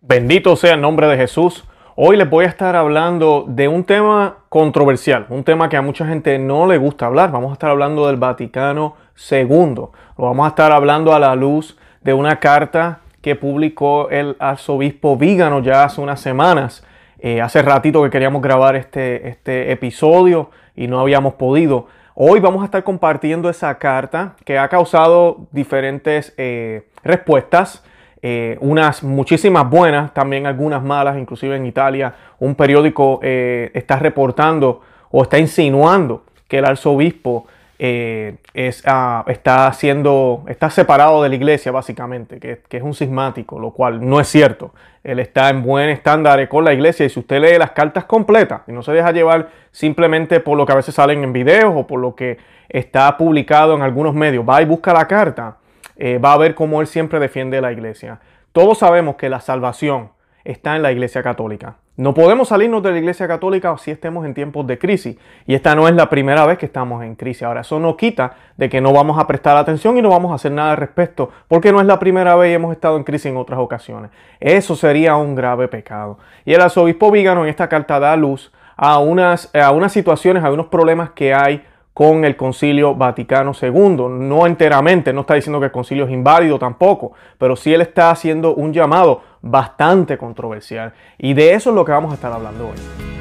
[0.00, 1.64] Bendito sea el nombre de Jesús.
[1.96, 6.06] Hoy les voy a estar hablando de un tema controversial, un tema que a mucha
[6.06, 7.32] gente no le gusta hablar.
[7.32, 8.94] Vamos a estar hablando del Vaticano
[9.28, 9.48] II.
[9.74, 15.16] Lo vamos a estar hablando a la luz de una carta que publicó el arzobispo
[15.16, 16.86] Vígano ya hace unas semanas.
[17.18, 21.88] Eh, hace ratito que queríamos grabar este, este episodio y no habíamos podido.
[22.14, 27.82] Hoy vamos a estar compartiendo esa carta que ha causado diferentes eh, respuestas
[28.20, 34.80] eh, unas muchísimas buenas, también algunas malas, inclusive en Italia un periódico eh, está reportando
[35.10, 37.46] o está insinuando que el arzobispo
[37.78, 38.34] eh,
[38.86, 43.70] ah, está siendo, está separado de la iglesia básicamente, que, que, es un sismático, lo
[43.70, 44.72] cual no es cierto.
[45.04, 48.62] Él está en buen estándar con la iglesia y si usted lee las cartas completas
[48.66, 51.86] y no se deja llevar simplemente por lo que a veces salen en videos o
[51.86, 55.56] por lo que está publicado en algunos medios, va y busca la carta
[55.98, 58.20] eh, va a ver cómo él siempre defiende la iglesia.
[58.52, 60.10] Todos sabemos que la salvación
[60.44, 61.76] está en la iglesia católica.
[61.98, 65.16] No podemos salirnos de la iglesia católica si estemos en tiempos de crisis.
[65.46, 67.42] Y esta no es la primera vez que estamos en crisis.
[67.42, 70.36] Ahora, eso no quita de que no vamos a prestar atención y no vamos a
[70.36, 73.26] hacer nada al respecto, porque no es la primera vez y hemos estado en crisis
[73.26, 74.12] en otras ocasiones.
[74.38, 76.18] Eso sería un grave pecado.
[76.44, 80.52] Y el arzobispo Vígano en esta carta da luz a unas, a unas situaciones, a
[80.52, 81.64] unos problemas que hay
[81.98, 84.06] con el Concilio Vaticano II.
[84.08, 88.12] No enteramente, no está diciendo que el concilio es inválido tampoco, pero sí él está
[88.12, 90.92] haciendo un llamado bastante controversial.
[91.18, 93.17] Y de eso es lo que vamos a estar hablando hoy.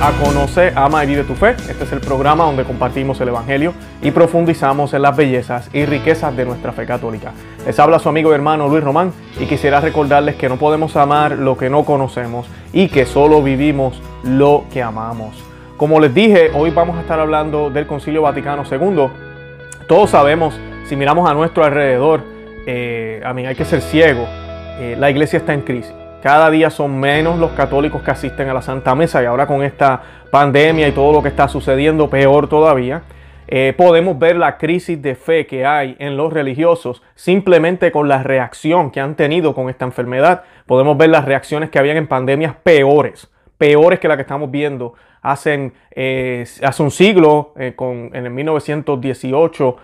[0.00, 1.50] A Conoce, Ama y Vive tu Fe.
[1.50, 6.36] Este es el programa donde compartimos el Evangelio y profundizamos en las bellezas y riquezas
[6.36, 7.32] de nuestra fe católica.
[7.64, 11.32] Les habla su amigo y hermano Luis Román y quisiera recordarles que no podemos amar
[11.32, 15.36] lo que no conocemos y que solo vivimos lo que amamos.
[15.76, 19.08] Como les dije, hoy vamos a estar hablando del Concilio Vaticano II.
[19.86, 22.22] Todos sabemos, si miramos a nuestro alrededor,
[22.66, 24.26] eh, a mí hay que ser ciego,
[24.78, 25.94] eh, la iglesia está en crisis
[26.26, 29.62] cada día son menos los católicos que asisten a la Santa Mesa y ahora con
[29.62, 33.02] esta pandemia y todo lo que está sucediendo, peor todavía.
[33.46, 38.24] Eh, podemos ver la crisis de fe que hay en los religiosos simplemente con la
[38.24, 40.42] reacción que han tenido con esta enfermedad.
[40.66, 44.94] Podemos ver las reacciones que habían en pandemias peores, peores que la que estamos viendo
[45.22, 49.76] hace, eh, hace un siglo, eh, con, en el 1918,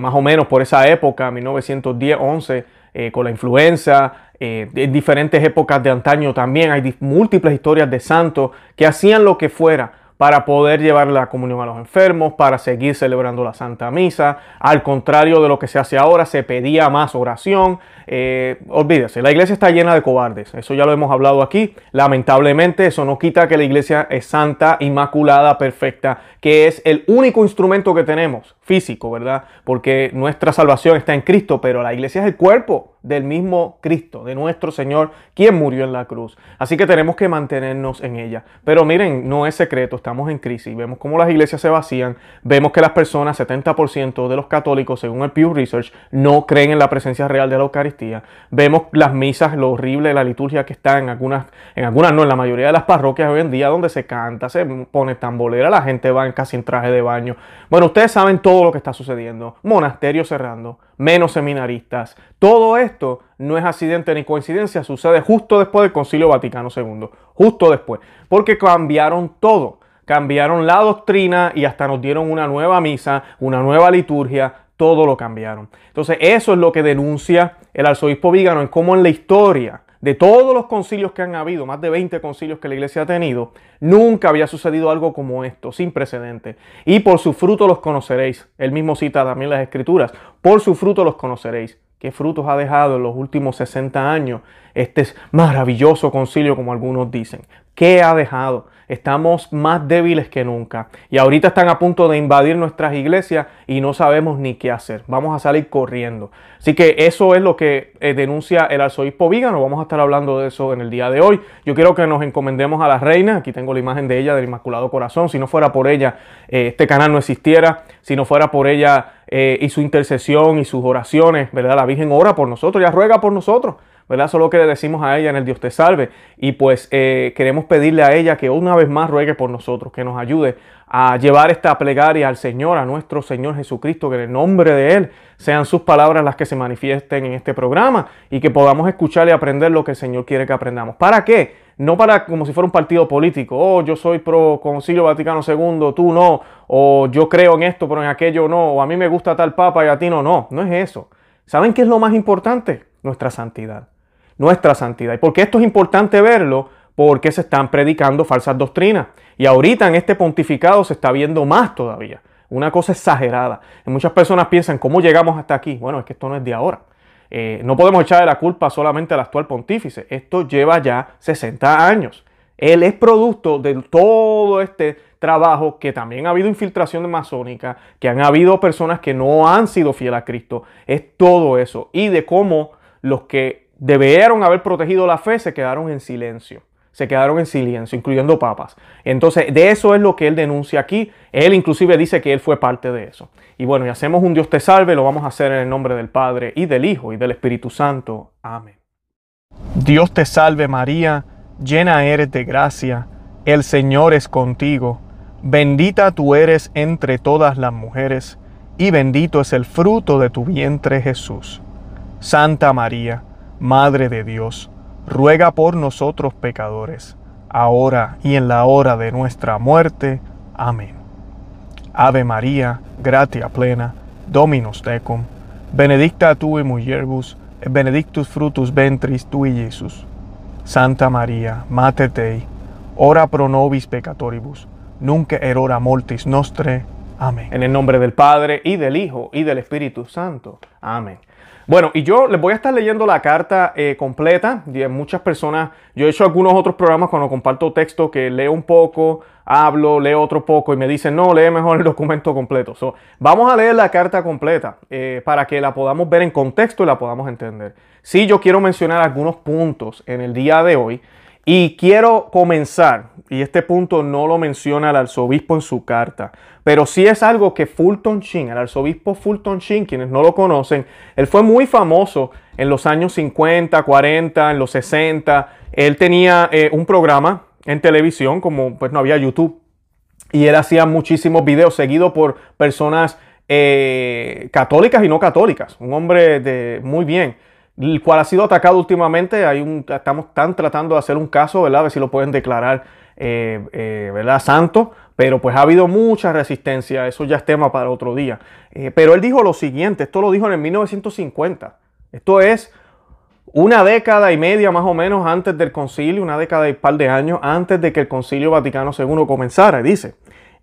[0.00, 2.64] más o menos por esa época, 1910, 11,
[3.12, 6.72] con la influenza, eh, en diferentes épocas de antaño también.
[6.72, 11.60] Hay múltiples historias de santos que hacían lo que fuera para poder llevar la comunión
[11.62, 14.38] a los enfermos, para seguir celebrando la Santa Misa.
[14.60, 17.80] Al contrario de lo que se hace ahora, se pedía más oración.
[18.06, 20.54] Eh, olvídese, la iglesia está llena de cobardes.
[20.54, 21.74] Eso ya lo hemos hablado aquí.
[21.90, 27.42] Lamentablemente, eso no quita que la iglesia es santa, inmaculada, perfecta, que es el único
[27.42, 29.42] instrumento que tenemos, físico, ¿verdad?
[29.64, 34.24] Porque nuestra salvación está en Cristo, pero la iglesia es el cuerpo del mismo Cristo,
[34.24, 36.36] de nuestro Señor, quien murió en la cruz.
[36.58, 38.44] Así que tenemos que mantenernos en ella.
[38.64, 40.76] Pero miren, no es secreto, estamos en crisis.
[40.76, 45.22] Vemos cómo las iglesias se vacían, vemos que las personas, 70% de los católicos, según
[45.22, 48.22] el Pew Research, no creen en la presencia real de la Eucaristía.
[48.50, 52.22] Vemos las misas, lo horrible de la liturgia que está en algunas, en algunas no,
[52.22, 55.70] en la mayoría de las parroquias hoy en día, donde se canta, se pone tambolera,
[55.70, 57.36] la gente va en casi en traje de baño.
[57.68, 59.56] Bueno, ustedes saben todo lo que está sucediendo.
[59.62, 62.16] Monasterios cerrando, menos seminaristas.
[62.38, 67.70] Todo esto no es accidente ni coincidencia, sucede justo después del Concilio Vaticano II, justo
[67.70, 73.60] después, porque cambiaron todo, cambiaron la doctrina y hasta nos dieron una nueva misa, una
[73.60, 75.68] nueva liturgia, todo lo cambiaron.
[75.88, 80.14] Entonces eso es lo que denuncia el arzobispo Vígano en cómo en la historia de
[80.14, 83.52] todos los concilios que han habido, más de 20 concilios que la iglesia ha tenido,
[83.78, 86.56] nunca había sucedido algo como esto, sin precedente.
[86.84, 88.48] Y por su fruto los conoceréis.
[88.58, 90.12] Él mismo cita también las escrituras.
[90.40, 91.78] Por su fruto los conoceréis.
[92.00, 94.40] ¿Qué frutos ha dejado en los últimos 60 años
[94.74, 97.42] este maravilloso concilio, como algunos dicen?
[97.76, 98.66] ¿Qué ha dejado?
[98.92, 100.88] Estamos más débiles que nunca.
[101.08, 105.02] Y ahorita están a punto de invadir nuestras iglesias y no sabemos ni qué hacer.
[105.06, 106.30] Vamos a salir corriendo.
[106.58, 109.62] Así que eso es lo que eh, denuncia el arzobispo Vígano.
[109.62, 111.40] Vamos a estar hablando de eso en el día de hoy.
[111.64, 113.38] Yo quiero que nos encomendemos a la reina.
[113.38, 115.30] Aquí tengo la imagen de ella, del Inmaculado Corazón.
[115.30, 116.18] Si no fuera por ella,
[116.48, 117.84] eh, este canal no existiera.
[118.02, 121.76] Si no fuera por ella eh, y su intercesión y sus oraciones, ¿verdad?
[121.76, 123.76] La Virgen ora por nosotros, ella ruega por nosotros.
[124.12, 124.28] ¿Verdad?
[124.28, 126.10] Solo que le decimos a ella en el Dios te salve.
[126.36, 130.04] Y pues eh, queremos pedirle a ella que una vez más ruegue por nosotros, que
[130.04, 130.56] nos ayude
[130.86, 134.94] a llevar esta plegaria al Señor, a nuestro Señor Jesucristo, que en el nombre de
[134.96, 139.26] Él sean sus palabras las que se manifiesten en este programa y que podamos escuchar
[139.28, 140.96] y aprender lo que el Señor quiere que aprendamos.
[140.96, 141.56] ¿Para qué?
[141.78, 145.94] No para como si fuera un partido político, oh, yo soy pro Concilio Vaticano II,
[145.96, 149.08] tú no, o yo creo en esto, pero en aquello no, o a mí me
[149.08, 151.08] gusta tal papa y a ti no, no, no es eso.
[151.46, 152.84] ¿Saben qué es lo más importante?
[153.02, 153.91] Nuestra santidad.
[154.42, 155.14] Nuestra santidad.
[155.14, 156.68] ¿Y por qué esto es importante verlo?
[156.96, 159.06] Porque se están predicando falsas doctrinas.
[159.38, 162.20] Y ahorita en este pontificado se está viendo más todavía.
[162.48, 163.60] Una cosa exagerada.
[163.84, 165.76] Muchas personas piensan, ¿cómo llegamos hasta aquí?
[165.76, 166.80] Bueno, es que esto no es de ahora.
[167.30, 170.08] Eh, no podemos echarle la culpa solamente al actual pontífice.
[170.10, 172.24] Esto lleva ya 60 años.
[172.58, 178.20] Él es producto de todo este trabajo que también ha habido infiltración masónica, que han
[178.20, 180.64] habido personas que no han sido fieles a Cristo.
[180.88, 181.90] Es todo eso.
[181.92, 182.72] Y de cómo
[183.02, 186.62] los que debieron haber protegido la fe se quedaron en silencio
[186.92, 188.76] se quedaron en silencio, incluyendo papas.
[189.02, 191.10] Entonces, de eso es lo que él denuncia aquí.
[191.32, 193.30] Él inclusive dice que él fue parte de eso.
[193.56, 195.94] Y bueno, y hacemos un Dios te salve, lo vamos a hacer en el nombre
[195.94, 198.32] del Padre y del Hijo y del Espíritu Santo.
[198.42, 198.76] Amén.
[199.74, 201.24] Dios te salve María,
[201.64, 203.06] llena eres de gracia,
[203.46, 205.00] el Señor es contigo,
[205.42, 208.38] bendita tú eres entre todas las mujeres,
[208.76, 211.62] y bendito es el fruto de tu vientre Jesús.
[212.20, 213.22] Santa María,
[213.62, 214.68] Madre de Dios,
[215.06, 217.16] ruega por nosotros pecadores,
[217.48, 220.20] ahora y en la hora de nuestra muerte.
[220.56, 220.96] Amén.
[221.94, 223.94] Ave María, gratia plena,
[224.26, 225.22] Dominus tecum,
[225.72, 230.04] benedicta tu in mulieribus, et benedictus frutus ventris tui, Jesús.
[230.64, 232.42] Santa María, Mater Dei,
[232.96, 234.66] ora pro nobis peccatoribus,
[234.98, 236.84] nunc erora mortis nostre.
[237.16, 237.46] Amén.
[237.52, 240.58] En el nombre del Padre, y del Hijo, y del Espíritu Santo.
[240.80, 241.20] Amén.
[241.66, 244.62] Bueno, y yo les voy a estar leyendo la carta eh, completa.
[244.66, 248.64] De muchas personas, yo he hecho algunos otros programas cuando comparto texto que leo un
[248.64, 252.74] poco, hablo, leo otro poco y me dicen, no, lee mejor el documento completo.
[253.18, 256.86] vamos a leer la carta completa eh, para que la podamos ver en contexto y
[256.86, 257.74] la podamos entender.
[258.02, 261.00] Sí, yo quiero mencionar algunos puntos en el día de hoy
[261.44, 266.86] y quiero comenzar, y este punto no lo menciona el arzobispo en su carta, pero
[266.86, 270.86] sí es algo que Fulton Sheen, el arzobispo Fulton Sheen, quienes no lo conocen,
[271.16, 275.52] él fue muy famoso en los años 50, 40, en los 60.
[275.72, 279.60] Él tenía eh, un programa en televisión, como pues no había YouTube,
[280.30, 283.18] y él hacía muchísimos videos seguidos por personas
[283.48, 285.76] eh, católicas y no católicas.
[285.78, 287.36] Un hombre de muy bien
[287.78, 289.46] el cual ha sido atacado últimamente.
[289.46, 291.80] Hay un, estamos están tratando de hacer un caso, ¿verdad?
[291.80, 292.84] A ver si lo pueden declarar,
[293.16, 294.40] eh, eh, ¿verdad?
[294.40, 294.92] Santo.
[295.16, 297.06] Pero pues ha habido mucha resistencia.
[297.06, 298.40] Eso ya es tema para otro día.
[298.72, 300.04] Eh, pero él dijo lo siguiente.
[300.04, 301.76] Esto lo dijo en el 1950.
[302.12, 302.72] Esto es
[303.46, 307.08] una década y media más o menos antes del concilio, una década y par de
[307.08, 309.82] años antes de que el concilio Vaticano II comenzara.
[309.82, 310.14] Dice,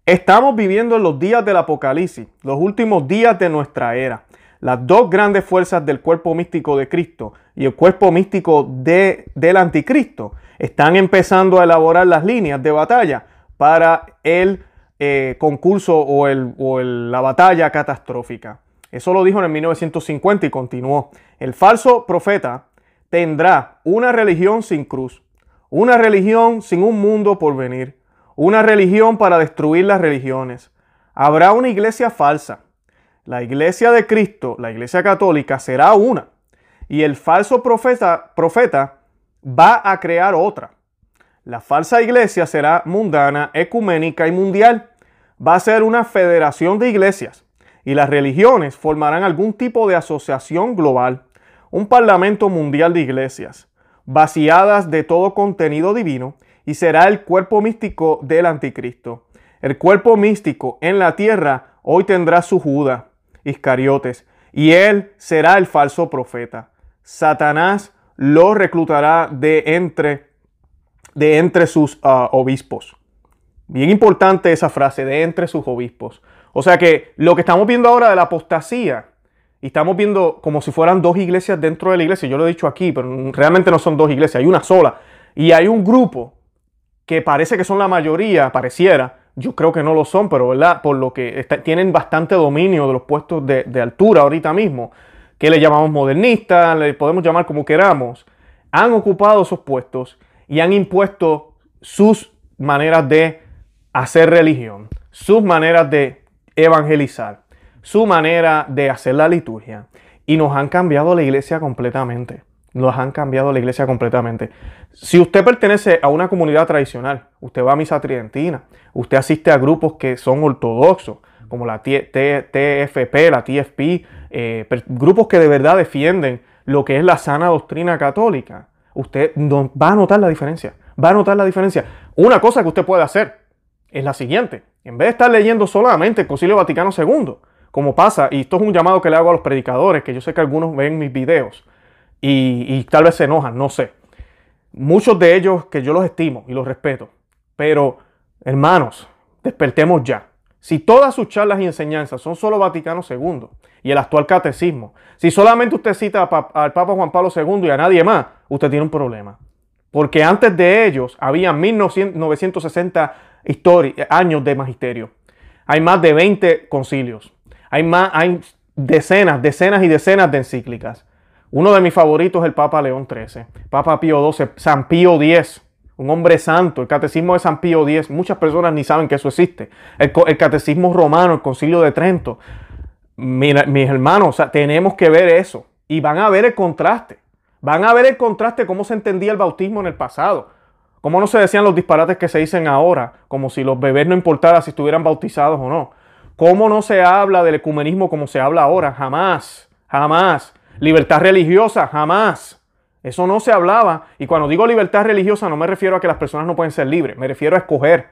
[0.06, 4.24] estamos viviendo en los días del Apocalipsis, los últimos días de nuestra era.
[4.62, 9.56] Las dos grandes fuerzas del cuerpo místico de Cristo y el cuerpo místico de, del
[9.56, 13.26] anticristo están empezando a elaborar las líneas de batalla
[13.56, 14.64] para el
[15.00, 18.60] eh, concurso o, la batalla catastrófica.
[18.92, 21.12] Eso lo dijo en el 1950 y continuó.
[21.40, 22.66] El falso profeta
[23.10, 25.22] tendrá una religión sin cruz,
[25.70, 27.98] una religión sin un mundo por venir,
[28.36, 30.70] una religión para destruir las religiones.
[31.14, 32.60] Habrá una iglesia falsa
[33.30, 36.30] la iglesia de Cristo, la iglesia católica, será una.
[36.88, 39.02] Y el falso profeta, profeta
[39.46, 40.72] va a crear otra.
[41.44, 44.90] La falsa iglesia será mundana, ecuménica y mundial.
[45.40, 47.46] Va a ser una federación de iglesias.
[47.86, 51.22] Y las religiones formarán algún tipo de asociación global,
[51.70, 53.68] un parlamento mundial de iglesias,
[54.06, 56.34] vaciadas de todo contenido divino,
[56.66, 59.28] y será el cuerpo místico del anticristo.
[59.62, 63.09] El cuerpo místico en la tierra hoy tendrá su Juda,
[63.44, 66.72] Iscariotes, y él será el falso profeta.
[67.04, 70.30] Satanás lo reclutará de entre,
[71.16, 72.96] de entre sus ah, obispos.
[73.68, 76.22] Bien importante esa frase, de entre sus obispos.
[76.54, 79.06] O sea que lo que estamos viendo ahora de la apostasía,
[79.62, 82.50] y estamos viendo como si fueran dos iglesias dentro de la iglesia, yo lo he
[82.50, 85.00] dicho aquí, pero realmente no son dos iglesias, hay una sola.
[85.36, 86.34] Y hay un grupo
[87.06, 90.82] que parece que son la mayoría, pareciera, yo creo que no lo son, pero ¿verdad?
[90.82, 94.92] Por lo que tienen bastante dominio de los puestos de, altura ahorita mismo,
[95.38, 98.26] que le llamamos modernistas, le podemos llamar como queramos,
[98.72, 103.42] han ocupado esos puestos y han impuesto sus maneras de
[103.94, 106.22] hacer religión, sus maneras de
[106.56, 107.44] evangelizar,
[107.82, 109.88] su manera de hacer la liturgia
[110.26, 112.44] y nos han cambiado la iglesia completamente.
[112.72, 114.52] nos han cambiado la iglesia completamente.
[114.94, 119.58] Si usted pertenece a una comunidad tradicional, usted va a misa tridentina, usted asiste a
[119.58, 121.18] grupos que son ortodoxos,
[121.48, 127.18] como la TFP, la TFP, eh, grupos que de verdad defienden lo que es la
[127.18, 130.74] sana doctrina católica, usted va a notar la diferencia.
[131.04, 131.86] Va a notar la diferencia.
[132.16, 133.40] Una cosa que usted puede hacer
[133.90, 134.64] es la siguiente.
[134.84, 137.36] En vez de estar leyendo solamente el Concilio Vaticano II,
[137.72, 140.22] como pasa, y esto es un llamado que le hago a los predicadores, que yo
[140.22, 141.66] sé que algunos ven mis videos
[142.22, 143.92] y, tal vez se enojan, no sé.
[144.74, 147.10] Muchos de ellos que yo los estimo y los respeto,
[147.60, 147.98] pero
[148.46, 149.06] hermanos,
[149.44, 150.28] despertemos ya.
[150.62, 153.50] Si todas sus charlas y enseñanzas son solo Vaticano II
[153.84, 156.22] y el actual catecismo, si solamente usted cita
[156.54, 159.38] al Papa Juan Pablo II y a nadie más, usted tiene un problema.
[159.92, 163.16] Porque antes de ellos había 1960
[164.10, 165.10] años de magisterio.
[165.66, 167.34] Hay más de 20 concilios.
[167.70, 168.40] Hay, más, hay
[168.74, 171.06] decenas, decenas y decenas de encíclicas.
[171.52, 175.62] Uno de mis favoritos es el Papa León XIII, Papa Pío XII, San Pío X,
[176.00, 178.10] un hombre santo, el catecismo de San Pío X.
[178.10, 179.70] Muchas personas ni saben que eso existe.
[179.98, 182.40] El, catecismo romano, el concilio de Trento.
[183.18, 185.66] Mira, mis hermanos, tenemos que ver eso.
[185.90, 187.20] Y van a ver el contraste.
[187.60, 190.52] Van a ver el contraste, cómo se entendía el bautismo en el pasado.
[191.02, 194.14] Cómo no se decían los disparates que se dicen ahora, como si los bebés no
[194.14, 195.92] importara si estuvieran bautizados o no.
[196.38, 198.94] ¿Cómo no se habla del ecumenismo como se habla ahora?
[198.94, 200.54] Jamás, jamás.
[200.80, 202.59] Libertad religiosa, jamás.
[203.04, 204.08] Eso no se hablaba.
[204.18, 206.88] Y cuando digo libertad religiosa no me refiero a que las personas no pueden ser
[206.88, 208.08] libres, me refiero a escoger.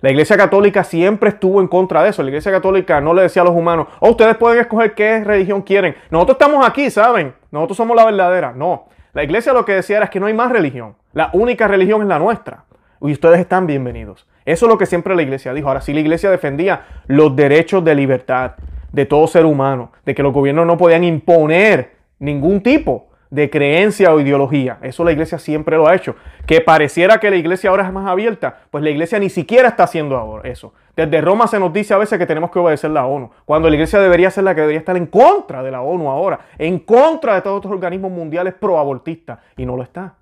[0.00, 2.22] La Iglesia Católica siempre estuvo en contra de eso.
[2.22, 5.62] La Iglesia Católica no le decía a los humanos, oh, ustedes pueden escoger qué religión
[5.62, 5.96] quieren.
[6.10, 7.34] Nosotros estamos aquí, ¿saben?
[7.50, 8.52] Nosotros somos la verdadera.
[8.52, 8.86] No.
[9.12, 10.94] La Iglesia lo que decía era que no hay más religión.
[11.14, 12.64] La única religión es la nuestra.
[13.00, 14.28] Y ustedes están bienvenidos.
[14.44, 15.68] Eso es lo que siempre la iglesia dijo.
[15.68, 18.52] Ahora, si la iglesia defendía los derechos de libertad
[18.92, 24.12] de todo ser humano, de que los gobiernos no podían imponer ningún tipo de creencia
[24.12, 24.78] o ideología.
[24.82, 26.16] Eso la iglesia siempre lo ha hecho.
[26.46, 29.84] Que pareciera que la iglesia ahora es más abierta, pues la iglesia ni siquiera está
[29.84, 30.72] haciendo ahora eso.
[30.96, 33.76] Desde Roma se nos dice a veces que tenemos que obedecer la ONU, cuando la
[33.76, 37.34] iglesia debería ser la que debería estar en contra de la ONU ahora, en contra
[37.34, 40.14] de todos estos organismos mundiales pro-abortistas, y no lo está.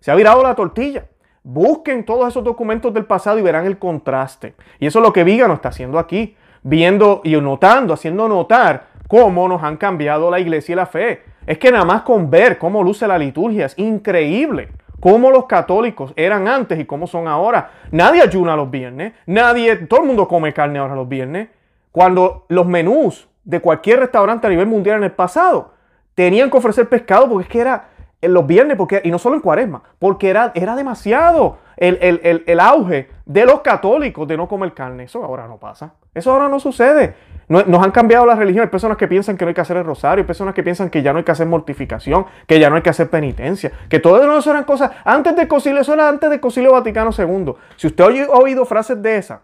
[0.00, 1.06] Se ha virado la tortilla.
[1.44, 4.54] Busquen todos esos documentos del pasado y verán el contraste.
[4.80, 9.46] Y eso es lo que Vígano está haciendo aquí, viendo y notando, haciendo notar cómo
[9.46, 11.22] nos han cambiado la iglesia y la fe.
[11.46, 14.68] Es que nada más con ver cómo luce la liturgia es increíble.
[15.00, 17.70] Cómo los católicos eran antes y cómo son ahora.
[17.90, 21.48] Nadie ayuna los viernes, nadie, todo el mundo come carne ahora los viernes.
[21.92, 25.72] Cuando los menús de cualquier restaurante a nivel mundial en el pasado
[26.14, 27.88] tenían que ofrecer pescado porque es que era
[28.20, 33.08] en los viernes, porque, y no solo en cuaresma, porque era, era demasiado el, auge
[33.24, 35.04] de los católicos de no comer carne.
[35.04, 35.94] Eso ahora no pasa.
[36.14, 37.14] Eso ahora no sucede.
[37.48, 38.64] nos han cambiado la religión.
[38.64, 40.90] Hay personas que piensan que no hay que hacer el rosario, hay personas que piensan
[40.90, 43.98] que ya no hay que hacer mortificación, que ya no hay que hacer penitencia, que
[43.98, 47.54] todo eso eran cosas antes del concilio, eso era antes del concilio Vaticano II.
[47.76, 49.40] Si usted ha oído frases de esas,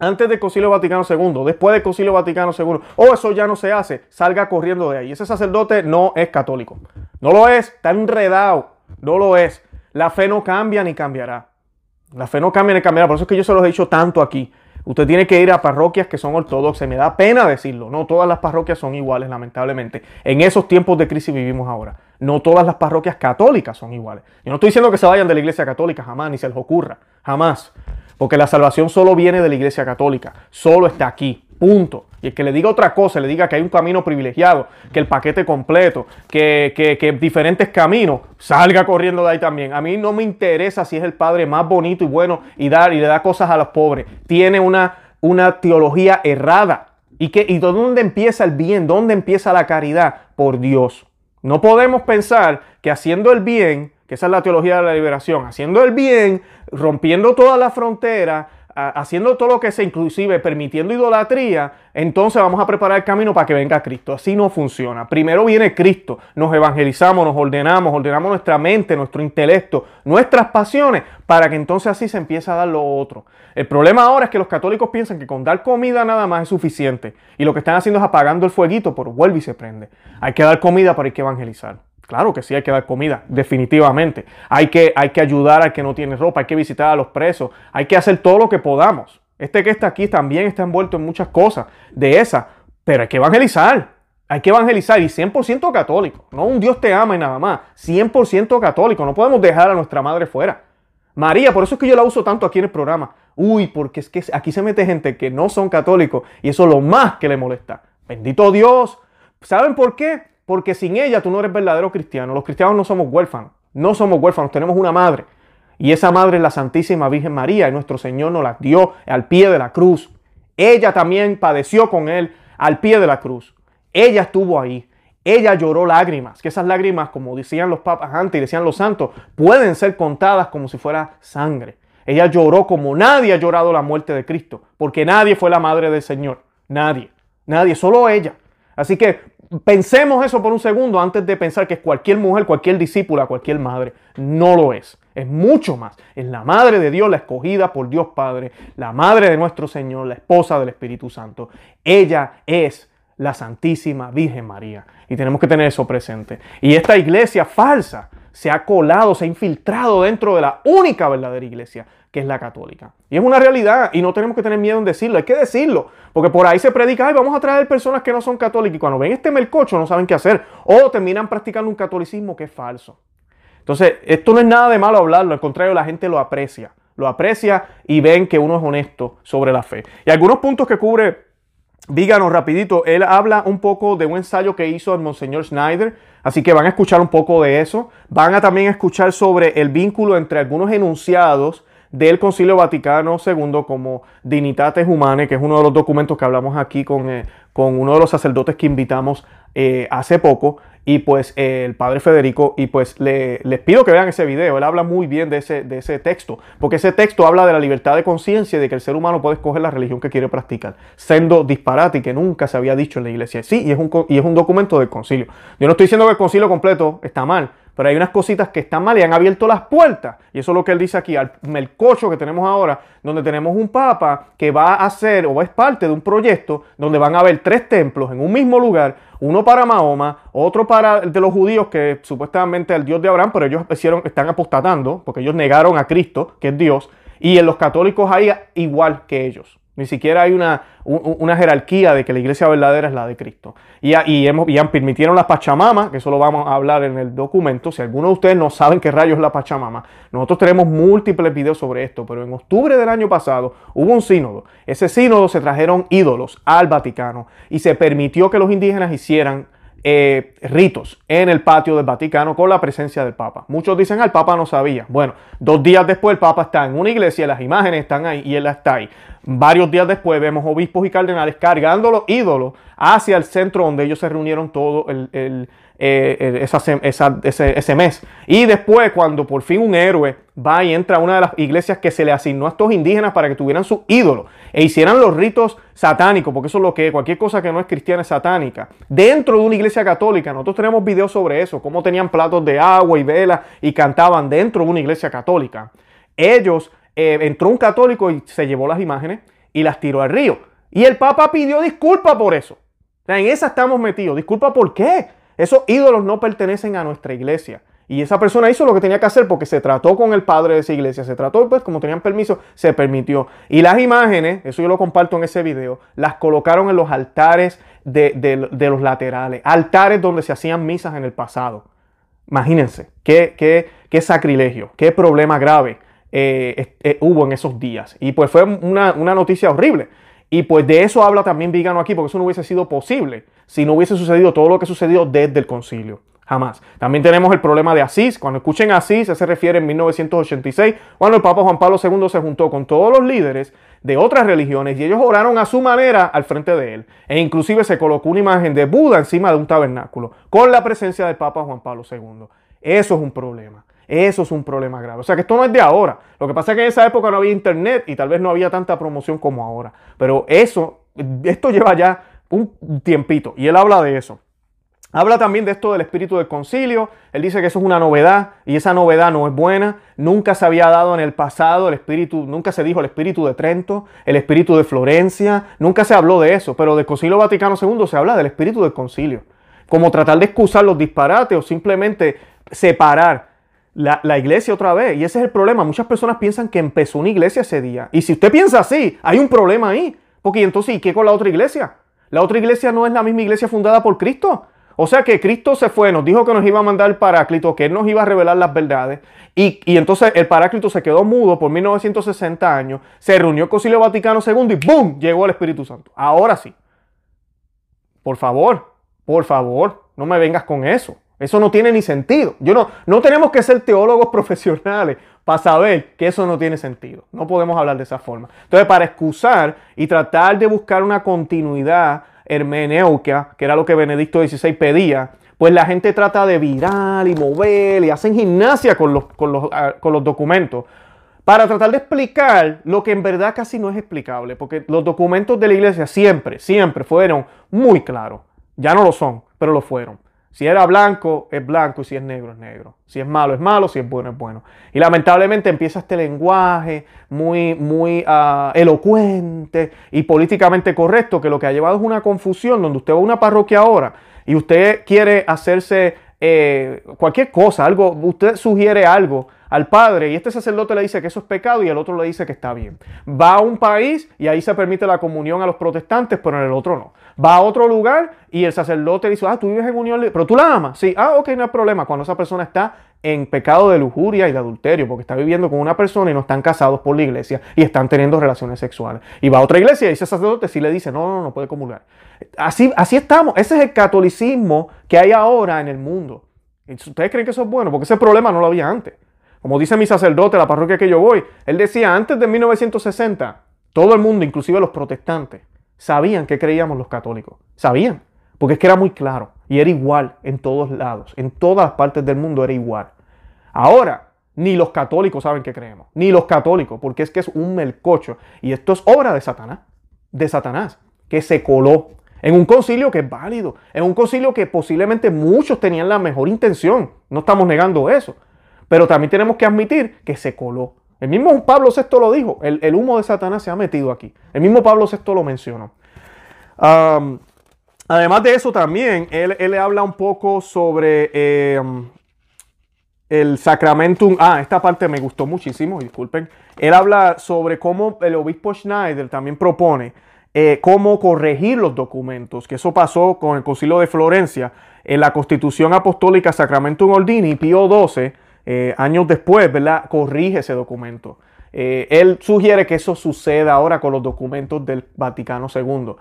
[0.00, 3.72] antes del Concilio Vaticano II, después del Concilio Vaticano II, oh, eso ya no se
[3.72, 5.12] hace, salga corriendo de ahí.
[5.12, 6.78] Ese sacerdote no es católico.
[7.20, 9.62] No lo es, está enredado, no lo es.
[9.92, 11.53] La fe no cambia ni cambiará.
[12.14, 13.08] La fe no cambia ni cambiará.
[13.08, 14.52] Por eso es que yo se los he dicho tanto aquí.
[14.84, 16.86] Usted tiene que ir a parroquias que son ortodoxas.
[16.86, 17.90] Me da pena decirlo.
[17.90, 20.02] No todas las parroquias son iguales, lamentablemente.
[20.22, 21.96] En esos tiempos de crisis vivimos ahora.
[22.20, 24.22] No todas las parroquias católicas son iguales.
[24.44, 26.56] Yo no estoy diciendo que se vayan de la iglesia católica, jamás, ni se les
[26.56, 26.98] ocurra.
[27.22, 27.72] Jamás.
[28.18, 30.32] Porque la salvación solo viene de la iglesia católica.
[30.50, 31.44] Solo está aquí.
[31.58, 32.06] Punto.
[32.20, 34.98] Y el que le diga otra cosa, le diga que hay un camino privilegiado, que
[34.98, 39.72] el paquete completo, que, que, diferentes caminos, salga corriendo de ahí también.
[39.72, 42.92] A mí no me interesa si es el padre más bonito y bueno y dar
[42.92, 44.06] y le da cosas a los pobres.
[44.26, 46.94] Tiene una, una teología errada.
[47.18, 48.86] ¿Y, que, ¿Y dónde empieza el bien?
[48.86, 50.14] ¿Dónde empieza la caridad?
[50.34, 51.06] Por Dios.
[51.42, 55.82] No podemos pensar que haciendo el bien esa es la teología de la liberación, haciendo
[55.84, 62.42] el bien, rompiendo todas las fronteras, haciendo todo lo que sea, inclusive permitiendo idolatría, entonces
[62.42, 64.12] vamos a preparar el camino para que venga Cristo.
[64.12, 65.08] Así no funciona.
[65.08, 71.48] Primero viene Cristo, nos evangelizamos, nos ordenamos, ordenamos nuestra mente, nuestro intelecto, nuestras pasiones, para
[71.48, 73.26] que entonces así se empiece a dar lo otro.
[73.54, 76.48] El problema ahora es que los católicos piensan que con dar comida nada más es
[76.48, 77.14] suficiente.
[77.38, 79.88] Y lo que están haciendo es apagando el fueguito, pero vuelve y se prende.
[80.20, 81.76] Hay que dar comida para ir que evangelizar.
[82.14, 84.24] Claro que sí, hay que dar comida, definitivamente.
[84.48, 87.08] Hay que, hay que ayudar al que no tiene ropa, hay que visitar a los
[87.08, 89.20] presos, hay que hacer todo lo que podamos.
[89.36, 92.50] Este que está aquí también está envuelto en muchas cosas de esa,
[92.84, 93.88] pero hay que evangelizar.
[94.28, 96.26] Hay que evangelizar y 100% católico.
[96.30, 97.62] No un Dios te ama y nada más.
[97.84, 99.04] 100% católico.
[99.04, 100.62] No podemos dejar a nuestra madre fuera.
[101.16, 103.12] María, por eso es que yo la uso tanto aquí en el programa.
[103.34, 106.70] Uy, porque es que aquí se mete gente que no son católicos y eso es
[106.70, 107.82] lo más que le molesta.
[108.06, 109.00] Bendito Dios.
[109.40, 110.33] ¿Saben por qué?
[110.46, 112.34] Porque sin ella tú no eres verdadero cristiano.
[112.34, 113.52] Los cristianos no somos huérfanos.
[113.72, 115.24] No somos huérfanos, tenemos una madre.
[115.78, 119.26] Y esa madre es la Santísima Virgen María y nuestro Señor nos la dio al
[119.26, 120.10] pie de la cruz.
[120.56, 123.54] Ella también padeció con él al pie de la cruz.
[123.92, 124.88] Ella estuvo ahí.
[125.24, 129.10] Ella lloró lágrimas, que esas lágrimas, como decían los papas antes y decían los santos,
[129.34, 131.78] pueden ser contadas como si fuera sangre.
[132.04, 135.90] Ella lloró como nadie ha llorado la muerte de Cristo, porque nadie fue la madre
[135.90, 136.42] del Señor.
[136.68, 137.10] Nadie.
[137.46, 138.34] Nadie, solo ella.
[138.76, 139.20] Así que
[139.64, 143.58] pensemos eso por un segundo antes de pensar que es cualquier mujer, cualquier discípula, cualquier
[143.58, 143.92] madre.
[144.16, 144.98] No lo es.
[145.14, 145.96] Es mucho más.
[146.14, 150.06] Es la madre de Dios, la escogida por Dios Padre, la madre de nuestro Señor,
[150.06, 151.50] la esposa del Espíritu Santo.
[151.84, 154.86] Ella es la Santísima Virgen María.
[155.08, 156.38] Y tenemos que tener eso presente.
[156.60, 161.46] Y esta iglesia falsa se ha colado, se ha infiltrado dentro de la única verdadera
[161.46, 162.92] iglesia, que es la católica.
[163.10, 165.88] Y es una realidad y no tenemos que tener miedo en decirlo, hay que decirlo,
[166.12, 168.78] porque por ahí se predica, ay, vamos a traer personas que no son católicas y
[168.78, 172.52] cuando ven este melcocho no saben qué hacer o terminan practicando un catolicismo que es
[172.52, 173.00] falso.
[173.58, 177.08] Entonces, esto no es nada de malo hablarlo, al contrario, la gente lo aprecia, lo
[177.08, 179.82] aprecia y ven que uno es honesto sobre la fe.
[180.06, 181.24] Y algunos puntos que cubre
[181.86, 186.42] Víganos rapidito, él habla un poco de un ensayo que hizo el Monseñor Schneider, así
[186.42, 187.90] que van a escuchar un poco de eso.
[188.08, 191.62] Van a también escuchar sobre el vínculo entre algunos enunciados
[191.94, 196.56] del Concilio Vaticano II como Dignitates Humanes, que es uno de los documentos que hablamos
[196.56, 199.24] aquí con, eh, con uno de los sacerdotes que invitamos
[199.54, 204.08] eh, hace poco y pues el padre Federico, y pues le, les pido que vean
[204.08, 207.46] ese video, él habla muy bien de ese, de ese texto, porque ese texto habla
[207.46, 210.00] de la libertad de conciencia y de que el ser humano puede escoger la religión
[210.00, 213.42] que quiere practicar, siendo disparate y que nunca se había dicho en la iglesia.
[213.44, 215.26] Sí, y es un, y es un documento del concilio.
[215.58, 218.60] Yo no estoy diciendo que el concilio completo está mal, pero hay unas cositas que
[218.60, 220.16] están mal y han abierto las puertas.
[220.32, 223.56] Y eso es lo que él dice aquí, al melcocho que tenemos ahora, donde tenemos
[223.56, 227.20] un papa que va a hacer o es parte de un proyecto donde van a
[227.20, 231.32] haber tres templos en un mismo lugar, uno para Mahoma, otro para el de los
[231.32, 235.78] judíos, que supuestamente el Dios de Abraham, pero ellos hicieron, están apostatando, porque ellos negaron
[235.78, 239.58] a Cristo, que es Dios, y en los católicos hay igual que ellos.
[239.76, 243.56] Ni siquiera hay una, una, jerarquía de que la iglesia verdadera es la de Cristo.
[243.80, 247.12] Y, y, hemos, y permitieron la Pachamama, que eso lo vamos a hablar en el
[247.12, 247.72] documento.
[247.72, 251.58] Si alguno de ustedes no saben qué rayos es la Pachamama, nosotros tenemos múltiples videos
[251.58, 254.44] sobre esto, pero en octubre del año pasado hubo un sínodo.
[254.64, 259.48] Ese sínodo se trajeron ídolos al Vaticano y se permitió que los indígenas hicieran
[259.86, 263.44] eh, ritos en el patio del Vaticano con la presencia del Papa.
[263.48, 264.86] Muchos dicen, el Papa no sabía.
[264.88, 268.34] Bueno, dos días después el Papa está en una iglesia, las imágenes están ahí y
[268.34, 268.88] él está ahí.
[269.24, 273.98] Varios días después vemos obispos y cardenales cargando los ídolos hacia el centro donde ellos
[273.98, 275.46] se reunieron todo eh,
[275.78, 278.02] ese, mes.
[278.26, 281.78] Y después, cuando por fin un héroe va y entra a una de las iglesias
[281.78, 285.16] que se le asignó a estos indígenas para que tuvieran su ídolo e hicieran los
[285.16, 288.08] ritos satánicos, porque eso es lo que es, cualquier cosa que no es cristiana es
[288.08, 290.32] satánica, dentro de una iglesia católica.
[290.32, 294.64] Nosotros tenemos videos sobre eso, cómo tenían platos de agua y vela y cantaban dentro
[294.64, 295.70] de una iglesia católica.
[296.16, 299.20] Ellos, eh, entró un católico y se llevó las imágenes
[299.52, 300.38] y las tiró al río.
[300.70, 302.58] Y el Papa pidió disculpa por eso.
[303.06, 304.16] en esa estamos metidos.
[304.16, 305.08] ¿Disculpa por qué?
[305.36, 307.62] Esos ídolos no pertenecen a nuestra iglesia.
[307.86, 310.54] Y esa persona hizo lo que tenía que hacer porque se trató con el padre
[310.54, 313.26] de esa iglesia, se trató, pues como tenían permiso, se permitió.
[313.48, 317.60] Y las imágenes, eso yo lo comparto en ese video, las colocaron en los altares
[317.84, 321.66] de, los laterales, altares donde se hacían misas en el pasado.
[322.30, 325.78] Imagínense, qué, qué, qué sacrilegio, qué problema grave
[326.10, 327.96] eh, eh, hubo en esos días.
[328.00, 329.88] Y pues fue una, una noticia horrible.
[330.30, 333.66] Y pues de eso habla también Vigano aquí, porque eso no hubiese sido posible si
[333.66, 336.00] no hubiese sucedido todo lo que sucedió desde el concilio.
[336.26, 336.62] Jamás.
[336.78, 338.18] También tenemos el problema de Asís.
[338.18, 342.50] Cuando escuchen Asís, se refiere en 1986, cuando el Papa Juan Pablo II se juntó
[342.50, 346.56] con todos los líderes de otras religiones y ellos oraron a su manera al frente
[346.56, 346.86] de él.
[347.06, 351.06] E inclusive se colocó una imagen de Buda encima de un tabernáculo, con la presencia
[351.06, 352.26] del Papa Juan Pablo II.
[352.62, 353.64] Eso es un problema.
[353.86, 355.00] Eso es un problema grave.
[355.00, 355.98] O sea que esto no es de ahora.
[356.18, 358.30] Lo que pasa es que en esa época no había internet y tal vez no
[358.30, 359.74] había tanta promoción como ahora.
[359.98, 360.80] Pero eso,
[361.22, 364.20] esto lleva ya un tiempito y él habla de eso.
[364.96, 366.88] Habla también de esto del espíritu del concilio.
[367.12, 369.78] Él dice que eso es una novedad y esa novedad no es buena.
[369.96, 373.34] Nunca se había dado en el pasado el espíritu, nunca se dijo el espíritu de
[373.34, 375.46] Trento, el espíritu de Florencia.
[375.58, 378.72] Nunca se habló de eso, pero del Concilio Vaticano II se habla del espíritu del
[378.72, 379.22] concilio.
[379.68, 382.16] Como tratar de excusar los disparates o simplemente
[382.52, 383.30] separar
[383.74, 384.96] la, iglesia otra vez.
[384.96, 385.64] Y ese es el problema.
[385.64, 387.88] Muchas personas piensan que empezó una iglesia ese día.
[387.90, 389.96] Y si usted piensa así, hay un problema ahí.
[390.22, 391.74] Porque entonces, ¿y qué con la otra iglesia?
[392.10, 394.46] La otra iglesia no es la misma iglesia fundada por Cristo.
[394.76, 397.54] O sea que Cristo se fue, nos dijo que nos iba a mandar el Paráclito,
[397.54, 399.00] que Él nos iba a revelar las verdades.
[399.34, 404.20] Y, entonces el Paráclito se quedó mudo por 1960 años, se reunió el Concilio Vaticano
[404.24, 404.98] II y ¡boom!
[404.98, 405.90] Llegó el Espíritu Santo.
[405.94, 406.54] Ahora sí.
[408.02, 408.72] Por favor,
[409.04, 409.82] por favor.
[409.96, 410.96] No me vengas con eso.
[411.18, 412.34] Eso no tiene ni sentido.
[412.40, 417.04] Yo no, no tenemos que ser teólogos profesionales para saber que eso no tiene sentido.
[417.12, 418.28] No podemos hablar de esa forma.
[418.44, 424.26] Entonces, para excusar y tratar de buscar una continuidad hermenéutica, que era lo que Benedicto
[424.26, 429.06] XVI pedía, pues la gente trata de virar y mover y hacen gimnasia con los,
[429.06, 430.64] con los, ah, con los documentos
[431.24, 435.40] para tratar de explicar lo que en verdad casi no es explicable, porque los documentos
[435.40, 438.20] de la iglesia siempre, siempre fueron muy claros.
[438.56, 439.98] Ya no lo son, pero lo fueron.
[440.34, 442.74] Si era blanco, es blanco y si es negro, es negro.
[442.86, 444.42] Si es malo, es malo, si es bueno, es bueno.
[444.72, 451.46] Y lamentablemente empieza este lenguaje muy, muy uh, elocuente y políticamente correcto que lo que
[451.46, 453.94] ha llevado es una confusión donde usted va a una parroquia ahora
[454.26, 460.32] y usted quiere hacerse eh, cualquier cosa, algo, usted sugiere algo al padre y este
[460.32, 462.76] sacerdote le dice que eso es pecado y el otro le dice que está bien.
[463.08, 466.46] Va a un país y ahí se permite la comunión a los protestantes, pero en
[466.46, 466.92] el otro no.
[467.22, 470.34] Va a otro lugar y el sacerdote dice, ah, tú vives en unión, pero tú
[470.34, 470.78] la amas.
[470.78, 471.86] Sí, ah, ok, no hay problema.
[471.86, 475.60] Cuando esa persona está en pecado de lujuria y de adulterio, porque está viviendo con
[475.60, 479.02] una persona y no están casados por la iglesia y están teniendo relaciones sexuales.
[479.20, 481.46] Y va a otra iglesia y ese sacerdote sí le dice, no, no, no puede
[481.46, 481.82] comulgar.
[482.36, 483.34] Así, así estamos.
[483.36, 486.24] Ese es el catolicismo que hay ahora en el mundo.
[486.66, 487.70] ¿Ustedes creen que eso es bueno?
[487.70, 488.94] Porque ese problema no lo había antes.
[489.42, 493.42] Como dice mi sacerdote, la parroquia que yo voy, él decía, antes de 1960,
[493.74, 495.42] todo el mundo, inclusive los protestantes,
[495.76, 497.38] sabían que creíamos los católicos.
[497.56, 498.02] Sabían,
[498.38, 501.74] porque es que era muy claro y era igual en todos lados, en todas las
[501.74, 502.90] partes del mundo era igual.
[503.52, 507.54] Ahora, ni los católicos saben que creemos, ni los católicos, porque es que es un
[507.54, 509.60] melcocho y esto es obra de Satanás,
[510.10, 511.90] de Satanás, que se coló
[512.22, 516.28] en un concilio que es válido, en un concilio que posiblemente muchos tenían la mejor
[516.28, 518.16] intención, no estamos negando eso,
[518.66, 520.74] pero también tenemos que admitir que se coló.
[521.04, 524.14] El mismo Pablo VI lo dijo, el, humo de Satanás se ha metido aquí.
[524.32, 525.72] El mismo Pablo VI lo mencionó.
[526.56, 531.10] además de eso también, él, le habla un poco sobre
[531.56, 531.90] em,
[533.10, 534.16] el sacramentum.
[534.18, 536.30] Ah, esta parte me gustó muchísimo, disculpen.
[536.56, 539.92] Él habla sobre cómo el obispo Schneider también propone
[540.32, 544.52] eh, cómo corregir los documentos, que eso pasó con el concilio de Florencia.
[544.84, 549.84] En la Constitución Apostólica Sacramentum Ordini, Pío XII, eh, años después, ¿verdad?
[549.88, 551.18] Corrige ese documento.
[551.52, 555.94] Eh, él sugiere que eso suceda ahora con los documentos del Vaticano II.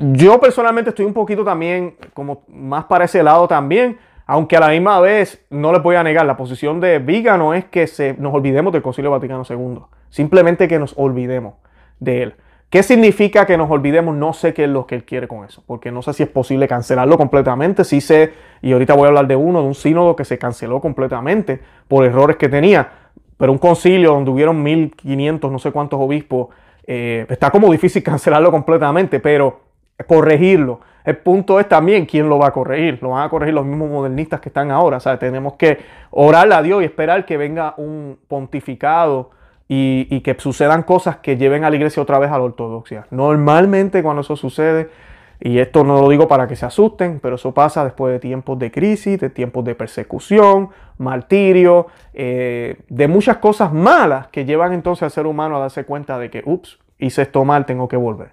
[0.00, 4.68] Yo personalmente estoy un poquito también, como más para ese lado también, aunque a la
[4.68, 8.32] misma vez no les voy a negar, la posición de Vígano es que se, nos
[8.34, 9.80] olvidemos del Concilio Vaticano II.
[10.10, 11.54] Simplemente que nos olvidemos
[12.00, 12.34] de él.
[12.70, 14.14] ¿Qué significa que nos olvidemos?
[14.14, 16.28] No sé qué es lo que él quiere con eso, porque no sé si es
[16.28, 17.82] posible cancelarlo completamente.
[17.82, 20.78] Sí sé, y ahorita voy a hablar de uno, de un sínodo que se canceló
[20.78, 22.90] completamente por errores que tenía,
[23.38, 26.48] pero un concilio donde hubieron 1500, no sé cuántos obispos,
[26.86, 29.60] eh, está como difícil cancelarlo completamente, pero
[30.06, 30.80] corregirlo.
[31.04, 32.98] El punto es también quién lo va a corregir.
[33.00, 34.98] Lo van a corregir los mismos modernistas que están ahora.
[34.98, 35.78] O sea, tenemos que
[36.10, 39.30] orar a Dios y esperar que venga un pontificado
[39.68, 43.06] y, que sucedan cosas que lleven a la iglesia otra vez a la ortodoxia.
[43.10, 44.88] Normalmente cuando eso sucede,
[45.40, 48.58] y esto no lo digo para que se asusten, pero eso pasa después de tiempos
[48.58, 55.04] de crisis, de tiempos de persecución, martirio, eh, de muchas cosas malas que llevan entonces
[55.04, 58.30] al ser humano a darse cuenta de que, ups, hice esto mal, tengo que volver.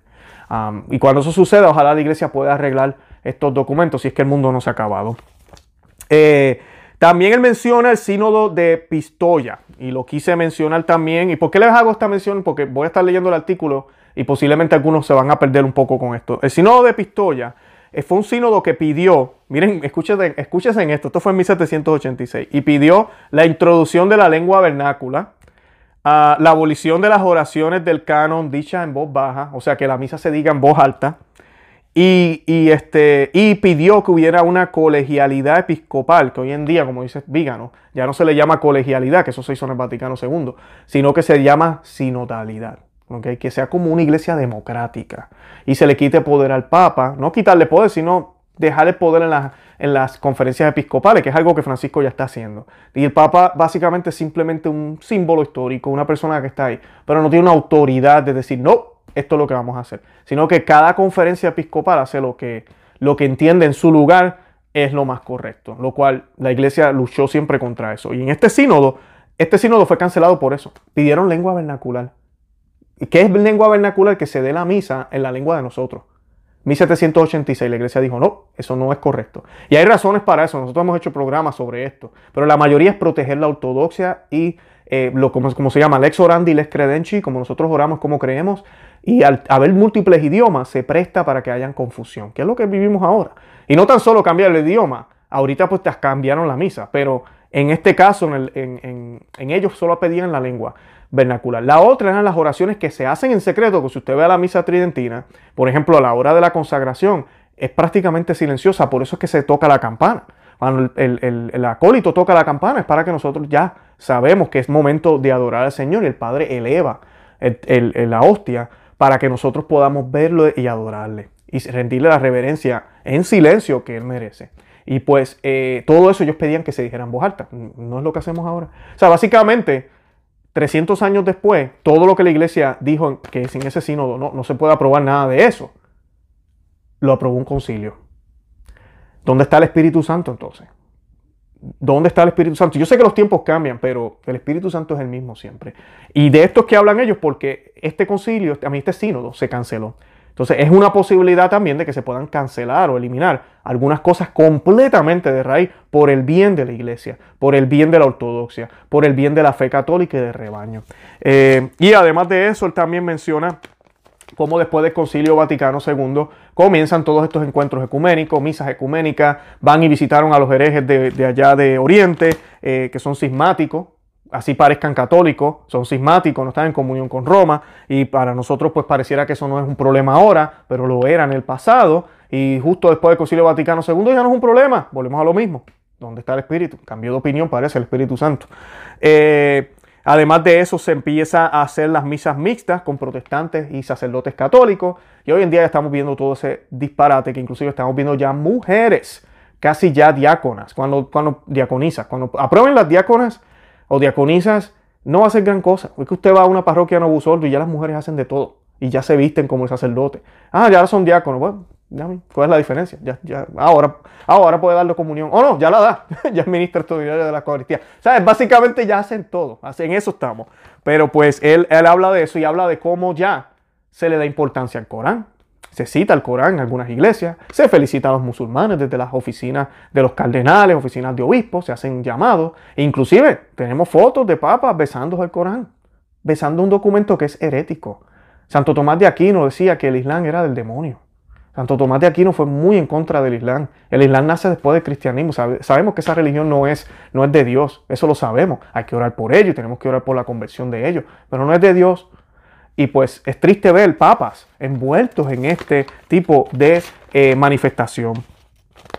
[0.90, 4.28] y cuando eso suceda, ojalá la iglesia pueda arreglar estos documentos si es que el
[4.28, 5.18] mundo no se ha acabado.
[6.10, 6.62] Eh,
[7.06, 11.30] también él menciona el sínodo de Pistoia y lo quise mencionar también.
[11.30, 12.42] ¿Y por qué les hago esta mención?
[12.42, 15.72] Porque voy a estar leyendo el artículo y posiblemente algunos se van a perder un
[15.72, 16.40] poco con esto.
[16.42, 17.54] El sínodo de Pistoia
[17.94, 22.48] eh, fue un sínodo que pidió, miren, escúchense, escúchense en esto, esto fue en 1786,
[22.50, 25.34] y pidió la introducción de la lengua vernácula,
[26.04, 29.88] ah, la abolición de las oraciones del canon dichas en voz baja, o sea que
[29.88, 31.20] la misa se diga en voz alta,
[31.98, 37.24] y, este, y pidió que hubiera una colegialidad episcopal, que hoy en día, como dice
[37.26, 40.56] Vígano, ya no se le llama colegialidad, que eso se hizo en el Vaticano II,
[40.86, 42.80] sino que se llama sinodalidad.
[43.08, 43.38] ¿okay?
[43.38, 45.30] Que sea como una iglesia democrática
[45.66, 49.94] y se le quite poder al Papa, no quitarle poder, sino dejarle poder en, en
[49.94, 52.68] las conferencias episcopales, que es algo que Francisco ya está haciendo.
[52.94, 57.22] Y el Papa básicamente es simplemente un símbolo histórico, una persona que está ahí, pero
[57.22, 60.48] no tiene una autoridad de decir, no, esto es lo que vamos a hacer, sino
[60.48, 62.66] que cada conferencia episcopal hace lo que,
[63.00, 64.40] lo que entiende en su lugar
[64.74, 68.14] es lo más correcto, lo cual la iglesia luchó siempre contra eso.
[68.14, 69.00] Y en este sínodo,
[69.38, 70.74] este sínodo fue cancelado por eso.
[70.94, 72.12] Pidieron lengua vernacular.
[73.00, 74.18] ¿Y qué es lengua vernacular?
[74.18, 76.04] Que se dé la misa en la lengua de nosotros.
[76.66, 79.44] 1786 la iglesia dijo, no, eso no es correcto.
[79.70, 82.98] Y hay razones para eso, nosotros hemos hecho programas sobre esto, pero la mayoría es
[82.98, 87.40] proteger la ortodoxia y eh, lo, como, como, se llama, lex orandi, lex credenci, como
[87.40, 88.64] nosotros oramos, como creemos,
[89.02, 92.66] y al haber múltiples idiomas se presta para que hayan confusión, que es lo que
[92.66, 93.32] vivimos ahora.
[93.68, 97.70] Y no tan solo cambiar el idioma, ahorita pues te cambiaron la misa, pero en
[97.70, 100.76] este caso, en, ellos solo pedían la lengua
[101.10, 101.64] vernacular.
[101.64, 104.28] La otra eran las oraciones que se hacen en secreto, que si usted ve a
[104.28, 109.02] la misa tridentina, por ejemplo, a la hora de la consagración, es prácticamente silenciosa, por
[109.02, 110.26] eso es que se toca la campana.
[110.58, 115.18] Cuando el, acólito toca la campana es para que nosotros ya sabemos que es momento
[115.18, 117.02] de adorar al Señor el Padre eleva
[117.40, 123.84] la hostia para que nosotros podamos verlo y adorarle y rendirle la reverencia en silencio
[123.84, 124.52] que Él merece.
[124.86, 127.48] Y pues eh, todo eso ellos pedían que se dijera en voz alta.
[127.52, 128.70] No es lo que hacemos ahora.
[128.96, 129.90] O sea, básicamente,
[130.54, 134.44] 300 años después, todo lo que la iglesia dijo que sin ese sínodo no, no
[134.44, 135.72] se puede aprobar nada de eso,
[137.00, 137.98] lo aprobó un concilio.
[139.24, 140.68] ¿Dónde está el Espíritu Santo entonces?
[141.80, 142.78] ¿Dónde está el Espíritu Santo?
[142.78, 145.74] Yo sé que los tiempos cambian, pero el Espíritu Santo es el mismo siempre.
[146.14, 149.50] Y de esto es que hablan ellos porque este concilio, a mí este sínodo se
[149.50, 149.96] canceló.
[150.30, 155.32] Entonces es una posibilidad también de que se puedan cancelar o eliminar algunas cosas completamente
[155.32, 159.06] de raíz por el bien de la iglesia, por el bien de la ortodoxia, por
[159.06, 160.84] el bien de la fe católica y del rebaño.
[161.22, 163.60] Eh, y además de eso, él también menciona
[164.36, 169.88] cómo después del Concilio Vaticano II comienzan todos estos encuentros ecuménicos, misas ecuménicas, van y
[169.90, 173.88] visitaron a los herejes de, allá de Oriente, eh, que son cismáticos,
[174.32, 178.86] así parezcan católicos, son cismáticos, no están en comunión con Roma, y para nosotros pues
[178.86, 182.60] pareciera que eso no es un problema ahora, pero lo era en el pasado, y
[182.64, 185.64] justo después del Concilio Vaticano II ya no es un problema, volvemos a lo mismo.
[186.00, 186.78] ¿Dónde está el Espíritu?
[186.84, 188.48] Cambió de opinión, parece el Espíritu Santo.
[189.00, 189.75] Eh,
[190.06, 194.96] además de eso, se empieza a hacer las misas mixtas con protestantes y sacerdotes católicos,
[195.26, 198.32] y hoy en día ya estamos viendo todo ese disparate, que inclusive estamos viendo ya
[198.32, 199.28] mujeres,
[199.60, 203.42] casi ya diáconas, cuando, cuando diaconizas, cuando aprueben las diáconas,
[203.88, 205.92] o diaconisas, no va a ser gran cosa.
[205.98, 208.26] Es que usted va a una parroquia en Obusordo y ya las mujeres hacen de
[208.26, 208.58] todo.
[208.80, 210.22] Y ya se visten como el sacerdote.
[210.52, 211.40] Ah, ya son diáconos.
[211.40, 211.66] Bueno,
[212.34, 212.98] ¿cuál es la diferencia?
[213.02, 215.30] Ya, ya, ahora, ahora puede darle comunión.
[215.32, 216.06] O no, ya la da.
[216.34, 217.82] ya es ministro extraordinario de la Eucaristía.
[218.00, 218.24] ¿Sabes?
[218.24, 219.60] Básicamente ya hacen todo.
[219.78, 220.48] En eso estamos.
[220.84, 223.50] Pero pues él, él habla de eso y habla de cómo ya
[223.92, 225.28] se le da importancia al Corán
[225.76, 229.68] se cita el Corán en algunas iglesias, se felicita a los musulmanes desde las oficinas
[229.92, 232.54] de los cardenales, oficinas de obispos, se hacen llamados.
[232.78, 235.68] inclusive tenemos fotos de papas besando el Corán,
[236.24, 238.06] besando un documento que es herético.
[238.48, 241.02] Santo Tomás de Aquino decía que el Islam era del demonio.
[241.56, 243.68] Santo Tomás de Aquino fue muy en contra del Islam.
[243.90, 245.32] El Islam nace después del cristianismo.
[245.32, 247.84] sabemos que esa religión no es, no es de Dios.
[247.88, 248.60] Eso lo sabemos.
[248.74, 251.06] Hay que orar por ello y tenemos que orar por la conversión de ellos.
[251.30, 252.10] Pero no es de Dios.
[252.76, 258.22] Y pues es triste ver papas envueltos en este tipo de eh, manifestación.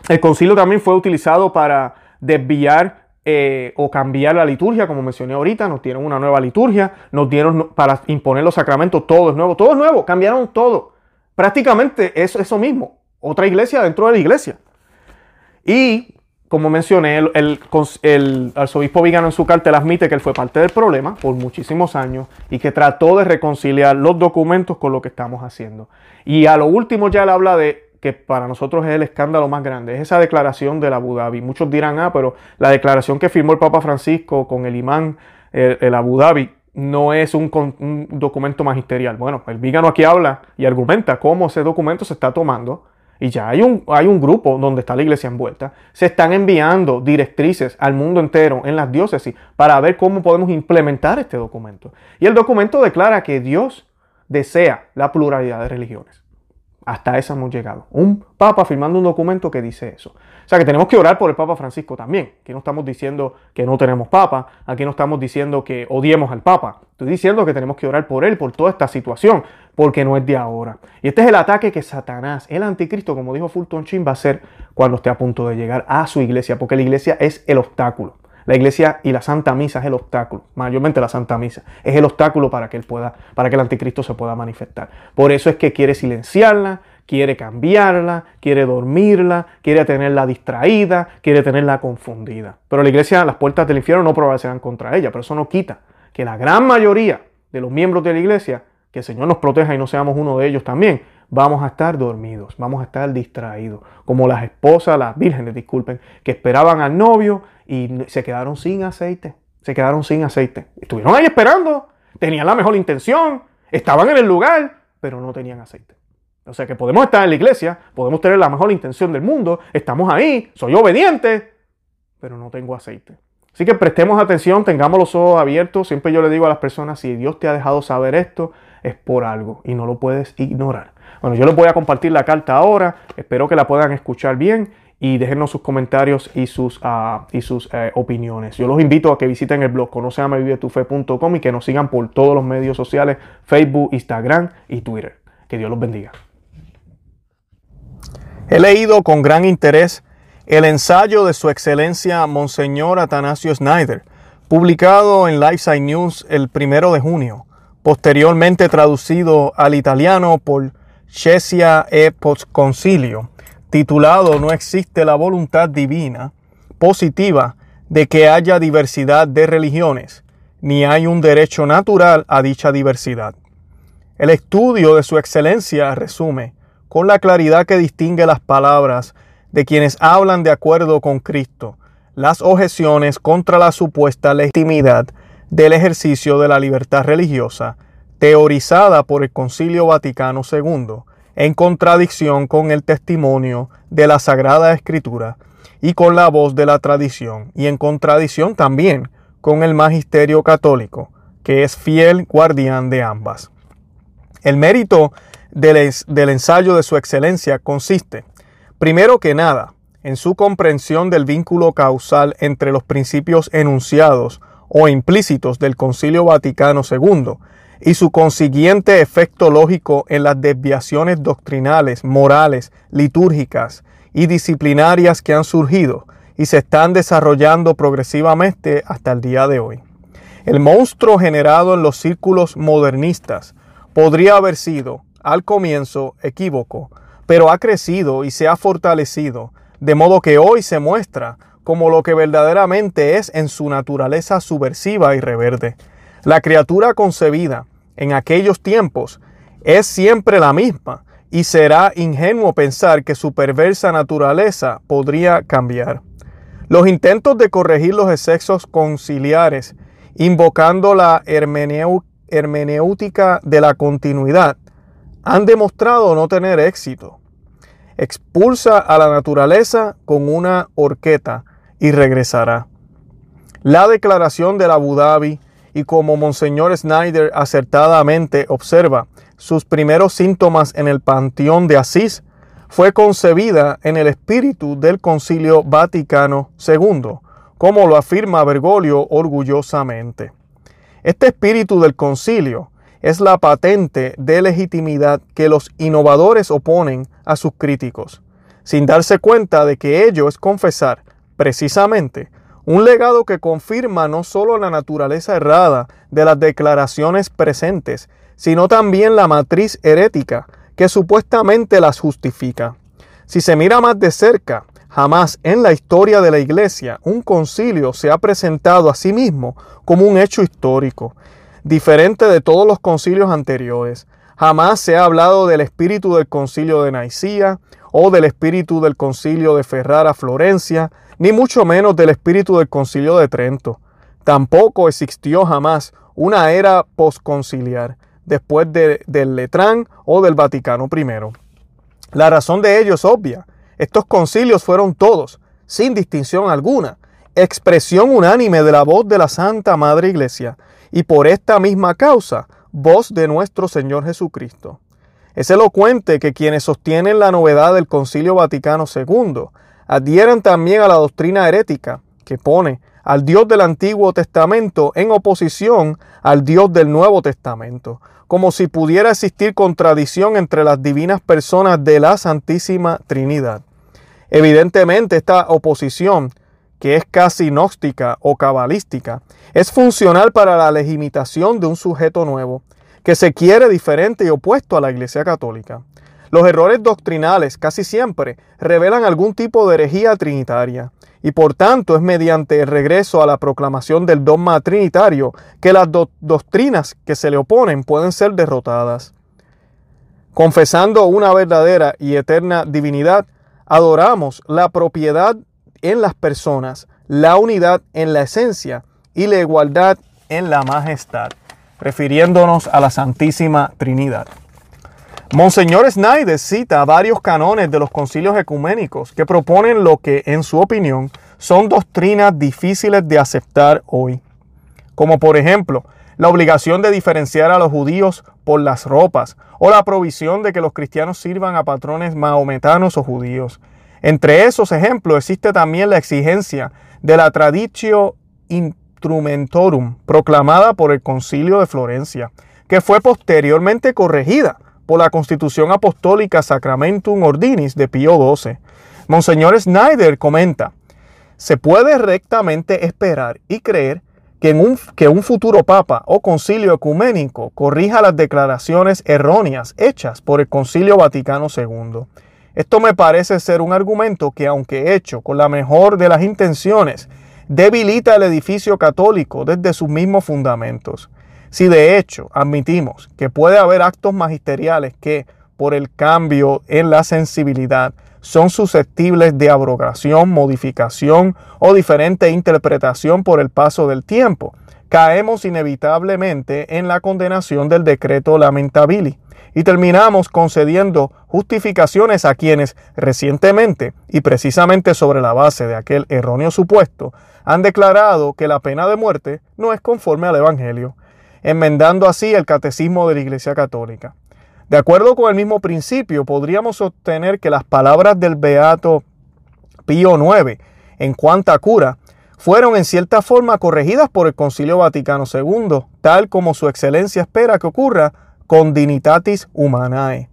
[0.08, 5.68] El concilio también fue utilizado para desviar eh, o cambiar la liturgia, como mencioné ahorita,
[5.68, 9.72] nos dieron una nueva liturgia, nos dieron para imponer los sacramentos, todo es nuevo, todo
[9.72, 10.95] es nuevo, cambiaron todo.
[11.36, 14.56] Prácticamente es eso mismo, otra iglesia dentro de la iglesia.
[15.64, 16.16] Y
[16.48, 21.16] como mencioné, el, arzobispo Vigano en su cartel admite que él fue parte del problema
[21.16, 25.88] por muchísimos años y que trató de reconciliar los documentos con lo que estamos haciendo.
[26.24, 29.64] Y a lo último ya él habla de que para nosotros es el escándalo más
[29.64, 31.40] grande, es esa declaración de Abu Dhabi.
[31.40, 35.18] Muchos dirán, ah, pero la declaración que firmó el Papa Francisco con el imán,
[35.52, 37.50] el, Abu Dhabi, no es un,
[38.10, 39.16] documento magisterial.
[39.16, 42.84] Bueno, el Vigano aquí habla y argumenta cómo ese documento se está tomando
[43.18, 47.00] y ya hay un, hay un grupo donde está la iglesia envuelta, se están enviando
[47.00, 51.94] directrices al mundo entero en las diócesis para ver cómo podemos implementar este documento.
[52.20, 53.86] Y el documento declara que Dios
[54.28, 56.25] desea la pluralidad de religiones.
[56.86, 57.86] Hasta eso hemos llegado.
[57.90, 60.10] Un papa firmando un documento que dice eso.
[60.10, 62.34] O sea que tenemos que orar por el Papa Francisco también.
[62.40, 66.42] Aquí no estamos diciendo que no tenemos Papa, aquí no estamos diciendo que odiemos al
[66.42, 66.82] Papa.
[66.92, 69.42] Estoy diciendo que tenemos que orar por él, por toda esta situación,
[69.74, 70.78] porque no es de ahora.
[71.02, 74.12] Y este es el ataque que Satanás, el anticristo, como dijo Fulton Sheen, va a
[74.12, 77.58] hacer cuando esté a punto de llegar a su iglesia, porque la iglesia es el
[77.58, 78.14] obstáculo.
[78.46, 82.04] La iglesia y la Santa Misa es el obstáculo, mayormente la Santa Misa, es el
[82.04, 84.88] obstáculo para que él pueda, para que el anticristo se pueda manifestar.
[85.14, 91.80] Por eso es que quiere silenciarla, quiere cambiarla, quiere dormirla, quiere tenerla distraída, quiere tenerla
[91.80, 92.56] confundida.
[92.68, 95.78] Pero la iglesia, las puertas del infierno no prevalecerán contra ella, pero eso no quita
[96.12, 97.20] que la gran mayoría
[97.52, 100.38] de los miembros de la iglesia, que el Señor nos proteja y no seamos uno
[100.38, 105.16] de ellos también, vamos a estar dormidos, vamos a estar distraídos, como las esposas, las
[105.16, 110.66] vírgenes, disculpen, que esperaban al novio y se quedaron sin aceite, se quedaron sin aceite.
[110.80, 115.94] Estuvieron ahí esperando, tenían la mejor intención, estaban en el lugar, pero no tenían aceite.
[116.44, 119.58] O sea que podemos estar en la iglesia, podemos tener la mejor intención del mundo,
[119.72, 121.54] estamos ahí, soy obediente,
[122.20, 123.18] pero no tengo aceite.
[123.56, 125.88] Así que prestemos atención, tengamos los ojos abiertos.
[125.88, 128.52] Siempre yo le digo a las personas, si Dios te ha dejado saber esto,
[128.86, 130.92] es por algo y no lo puedes ignorar.
[131.20, 134.70] Bueno, yo les voy a compartir la carta ahora, espero que la puedan escuchar bien
[134.98, 138.56] y déjenos sus comentarios y sus, ah, y sus eh, opiniones.
[138.56, 142.34] Yo los invito a que visiten el blog conoceamevivetufe.com y que nos sigan por todos
[142.34, 145.18] los medios sociales, Facebook, Instagram y Twitter.
[145.48, 146.12] Que Dios los bendiga.
[148.48, 150.04] He leído con gran interés
[150.46, 154.04] el ensayo de su excelencia Monseñor Atanasio Snyder,
[154.48, 157.45] publicado en Lifeside News el primero de junio,
[157.86, 160.72] posteriormente traducido al italiano por
[161.08, 162.12] Chesia e
[162.50, 163.30] Concilio
[163.70, 166.32] titulado No existe la voluntad divina
[166.80, 167.54] positiva
[167.88, 170.24] de que haya diversidad de religiones,
[170.60, 173.36] ni hay un derecho natural a dicha diversidad.
[174.18, 176.54] El estudio de su excelencia resume,
[176.88, 179.14] con la claridad que distingue las palabras
[179.52, 181.78] de quienes hablan de acuerdo con Cristo,
[182.16, 185.06] las objeciones contra la supuesta legitimidad
[185.50, 187.76] del ejercicio de la libertad religiosa,
[188.18, 191.02] teorizada por el Concilio Vaticano II,
[191.36, 195.36] en contradicción con el testimonio de la Sagrada Escritura
[195.80, 201.10] y con la voz de la tradición, y en contradicción también con el magisterio católico,
[201.42, 203.50] que es fiel guardián de ambas.
[204.42, 205.12] El mérito
[205.50, 208.24] del, del ensayo de su excelencia consiste,
[208.78, 215.58] primero que nada, en su comprensión del vínculo causal entre los principios enunciados o implícitos
[215.58, 217.34] del Concilio Vaticano II
[217.80, 225.44] y su consiguiente efecto lógico en las desviaciones doctrinales, morales, litúrgicas y disciplinarias que han
[225.44, 229.80] surgido y se están desarrollando progresivamente hasta el día de hoy.
[230.44, 233.54] El monstruo generado en los círculos modernistas
[233.92, 236.90] podría haber sido, al comienzo, equívoco,
[237.26, 242.02] pero ha crecido y se ha fortalecido, de modo que hoy se muestra como lo
[242.04, 245.74] que verdaderamente es en su naturaleza subversiva y reverde
[246.22, 249.20] la criatura concebida en aquellos tiempos
[249.62, 256.02] es siempre la misma y será ingenuo pensar que su perversa naturaleza podría cambiar.
[256.68, 259.74] Los intentos de corregir los excesos conciliares,
[260.14, 264.56] invocando la hermenéutica de la continuidad,
[265.24, 267.18] han demostrado no tener éxito.
[267.96, 271.42] Expulsa a la naturaleza con una horqueta
[271.78, 272.66] y regresará.
[273.62, 275.40] La declaración de la Abu Dhabi
[275.74, 282.22] y como Monseñor Snyder acertadamente observa, sus primeros síntomas en el Panteón de Asís
[282.68, 287.18] fue concebida en el espíritu del Concilio Vaticano II,
[287.58, 290.32] como lo afirma Bergoglio orgullosamente.
[291.02, 297.52] Este espíritu del concilio es la patente de legitimidad que los innovadores oponen a sus
[297.56, 298.22] críticos,
[298.64, 301.04] sin darse cuenta de que ello es confesar,
[301.36, 302.30] precisamente,
[302.64, 309.16] un legado que confirma no solo la naturaleza errada de las declaraciones presentes, sino también
[309.16, 312.76] la matriz herética que supuestamente las justifica.
[313.24, 317.92] Si se mira más de cerca, jamás en la historia de la Iglesia un concilio
[317.92, 321.14] se ha presentado a sí mismo como un hecho histórico,
[321.64, 324.06] diferente de todos los concilios anteriores.
[324.36, 327.58] Jamás se ha hablado del espíritu del concilio de Nicía
[327.98, 333.16] o del espíritu del concilio de Ferrara Florencia, ni mucho menos del espíritu del concilio
[333.16, 333.80] de Trento.
[334.22, 341.06] Tampoco existió jamás una era posconciliar después del Letrán o del Vaticano I.
[342.12, 343.46] La razón de ello es obvia.
[343.78, 346.98] Estos concilios fueron todos, sin distinción alguna,
[347.34, 350.58] expresión unánime de la voz de la Santa Madre Iglesia
[350.92, 354.80] y por esta misma causa, voz de nuestro Señor Jesucristo.
[355.36, 359.44] Es elocuente que quienes sostienen la novedad del Concilio Vaticano II
[359.86, 365.98] adhieran también a la doctrina herética que pone al Dios del Antiguo Testamento en oposición
[366.22, 372.00] al Dios del Nuevo Testamento, como si pudiera existir contradicción entre las divinas personas de
[372.00, 373.60] la Santísima Trinidad.
[374.30, 376.32] Evidentemente esta oposición,
[376.78, 379.20] que es casi gnóstica o cabalística,
[379.52, 382.62] es funcional para la legitimación de un sujeto nuevo,
[383.06, 385.80] que se quiere diferente y opuesto a la Iglesia Católica.
[386.32, 390.90] Los errores doctrinales casi siempre revelan algún tipo de herejía trinitaria
[391.22, 395.86] y por tanto es mediante el regreso a la proclamación del dogma trinitario que las
[396.18, 399.14] doctrinas que se le oponen pueden ser derrotadas.
[400.34, 403.24] Confesando una verdadera y eterna divinidad,
[403.66, 405.36] adoramos la propiedad
[405.80, 408.82] en las personas, la unidad en la esencia
[409.14, 409.96] y la igualdad
[410.28, 411.28] en la majestad,
[411.80, 414.26] refiriéndonos a la Santísima Trinidad.
[415.34, 420.60] Monseñor Snyder cita varios canones de los concilios ecuménicos que proponen lo que, en su
[420.60, 424.20] opinión, son doctrinas difíciles de aceptar hoy,
[424.94, 425.84] como por ejemplo
[426.16, 430.60] la obligación de diferenciar a los judíos por las ropas o la provisión de que
[430.60, 433.60] los cristianos sirvan a patrones mahometanos o judíos.
[434.02, 436.72] Entre esos ejemplos existe también la exigencia
[437.02, 438.14] de la traditio
[438.96, 442.32] instrumentorum proclamada por el concilio de Florencia,
[442.66, 448.58] que fue posteriormente corregida por la Constitución Apostólica Sacramentum Ordinis de Pío XII.
[449.08, 450.72] Monseñor Snyder comenta,
[451.36, 454.00] se puede rectamente esperar y creer
[454.40, 460.40] que, un, que un futuro papa o concilio ecuménico corrija las declaraciones erróneas hechas por
[460.40, 462.06] el Concilio Vaticano II.
[462.54, 467.08] Esto me parece ser un argumento que, aunque hecho con la mejor de las intenciones,
[467.48, 471.10] debilita el edificio católico desde sus mismos fundamentos.
[471.50, 475.26] Si de hecho admitimos que puede haber actos magisteriales que,
[475.56, 483.40] por el cambio en la sensibilidad, son susceptibles de abrogación, modificación o diferente interpretación por
[483.40, 484.52] el paso del tiempo,
[484.88, 489.18] caemos inevitablemente en la condenación del decreto lamentabili
[489.54, 496.50] y terminamos concediendo justificaciones a quienes recientemente y precisamente sobre la base de aquel erróneo
[496.50, 497.14] supuesto
[497.46, 500.96] han declarado que la pena de muerte no es conforme al Evangelio,
[501.42, 504.16] enmendando así el catecismo de la Iglesia Católica.
[504.68, 509.04] De acuerdo con el mismo principio, podríamos sostener que las palabras del Beato
[509.86, 510.60] Pío IX
[510.98, 511.98] en cuanto a cura
[512.36, 517.60] fueron en cierta forma corregidas por el Concilio Vaticano II, tal como su excelencia espera
[517.60, 518.12] que ocurra
[518.48, 520.28] con Dignitatis Humanae.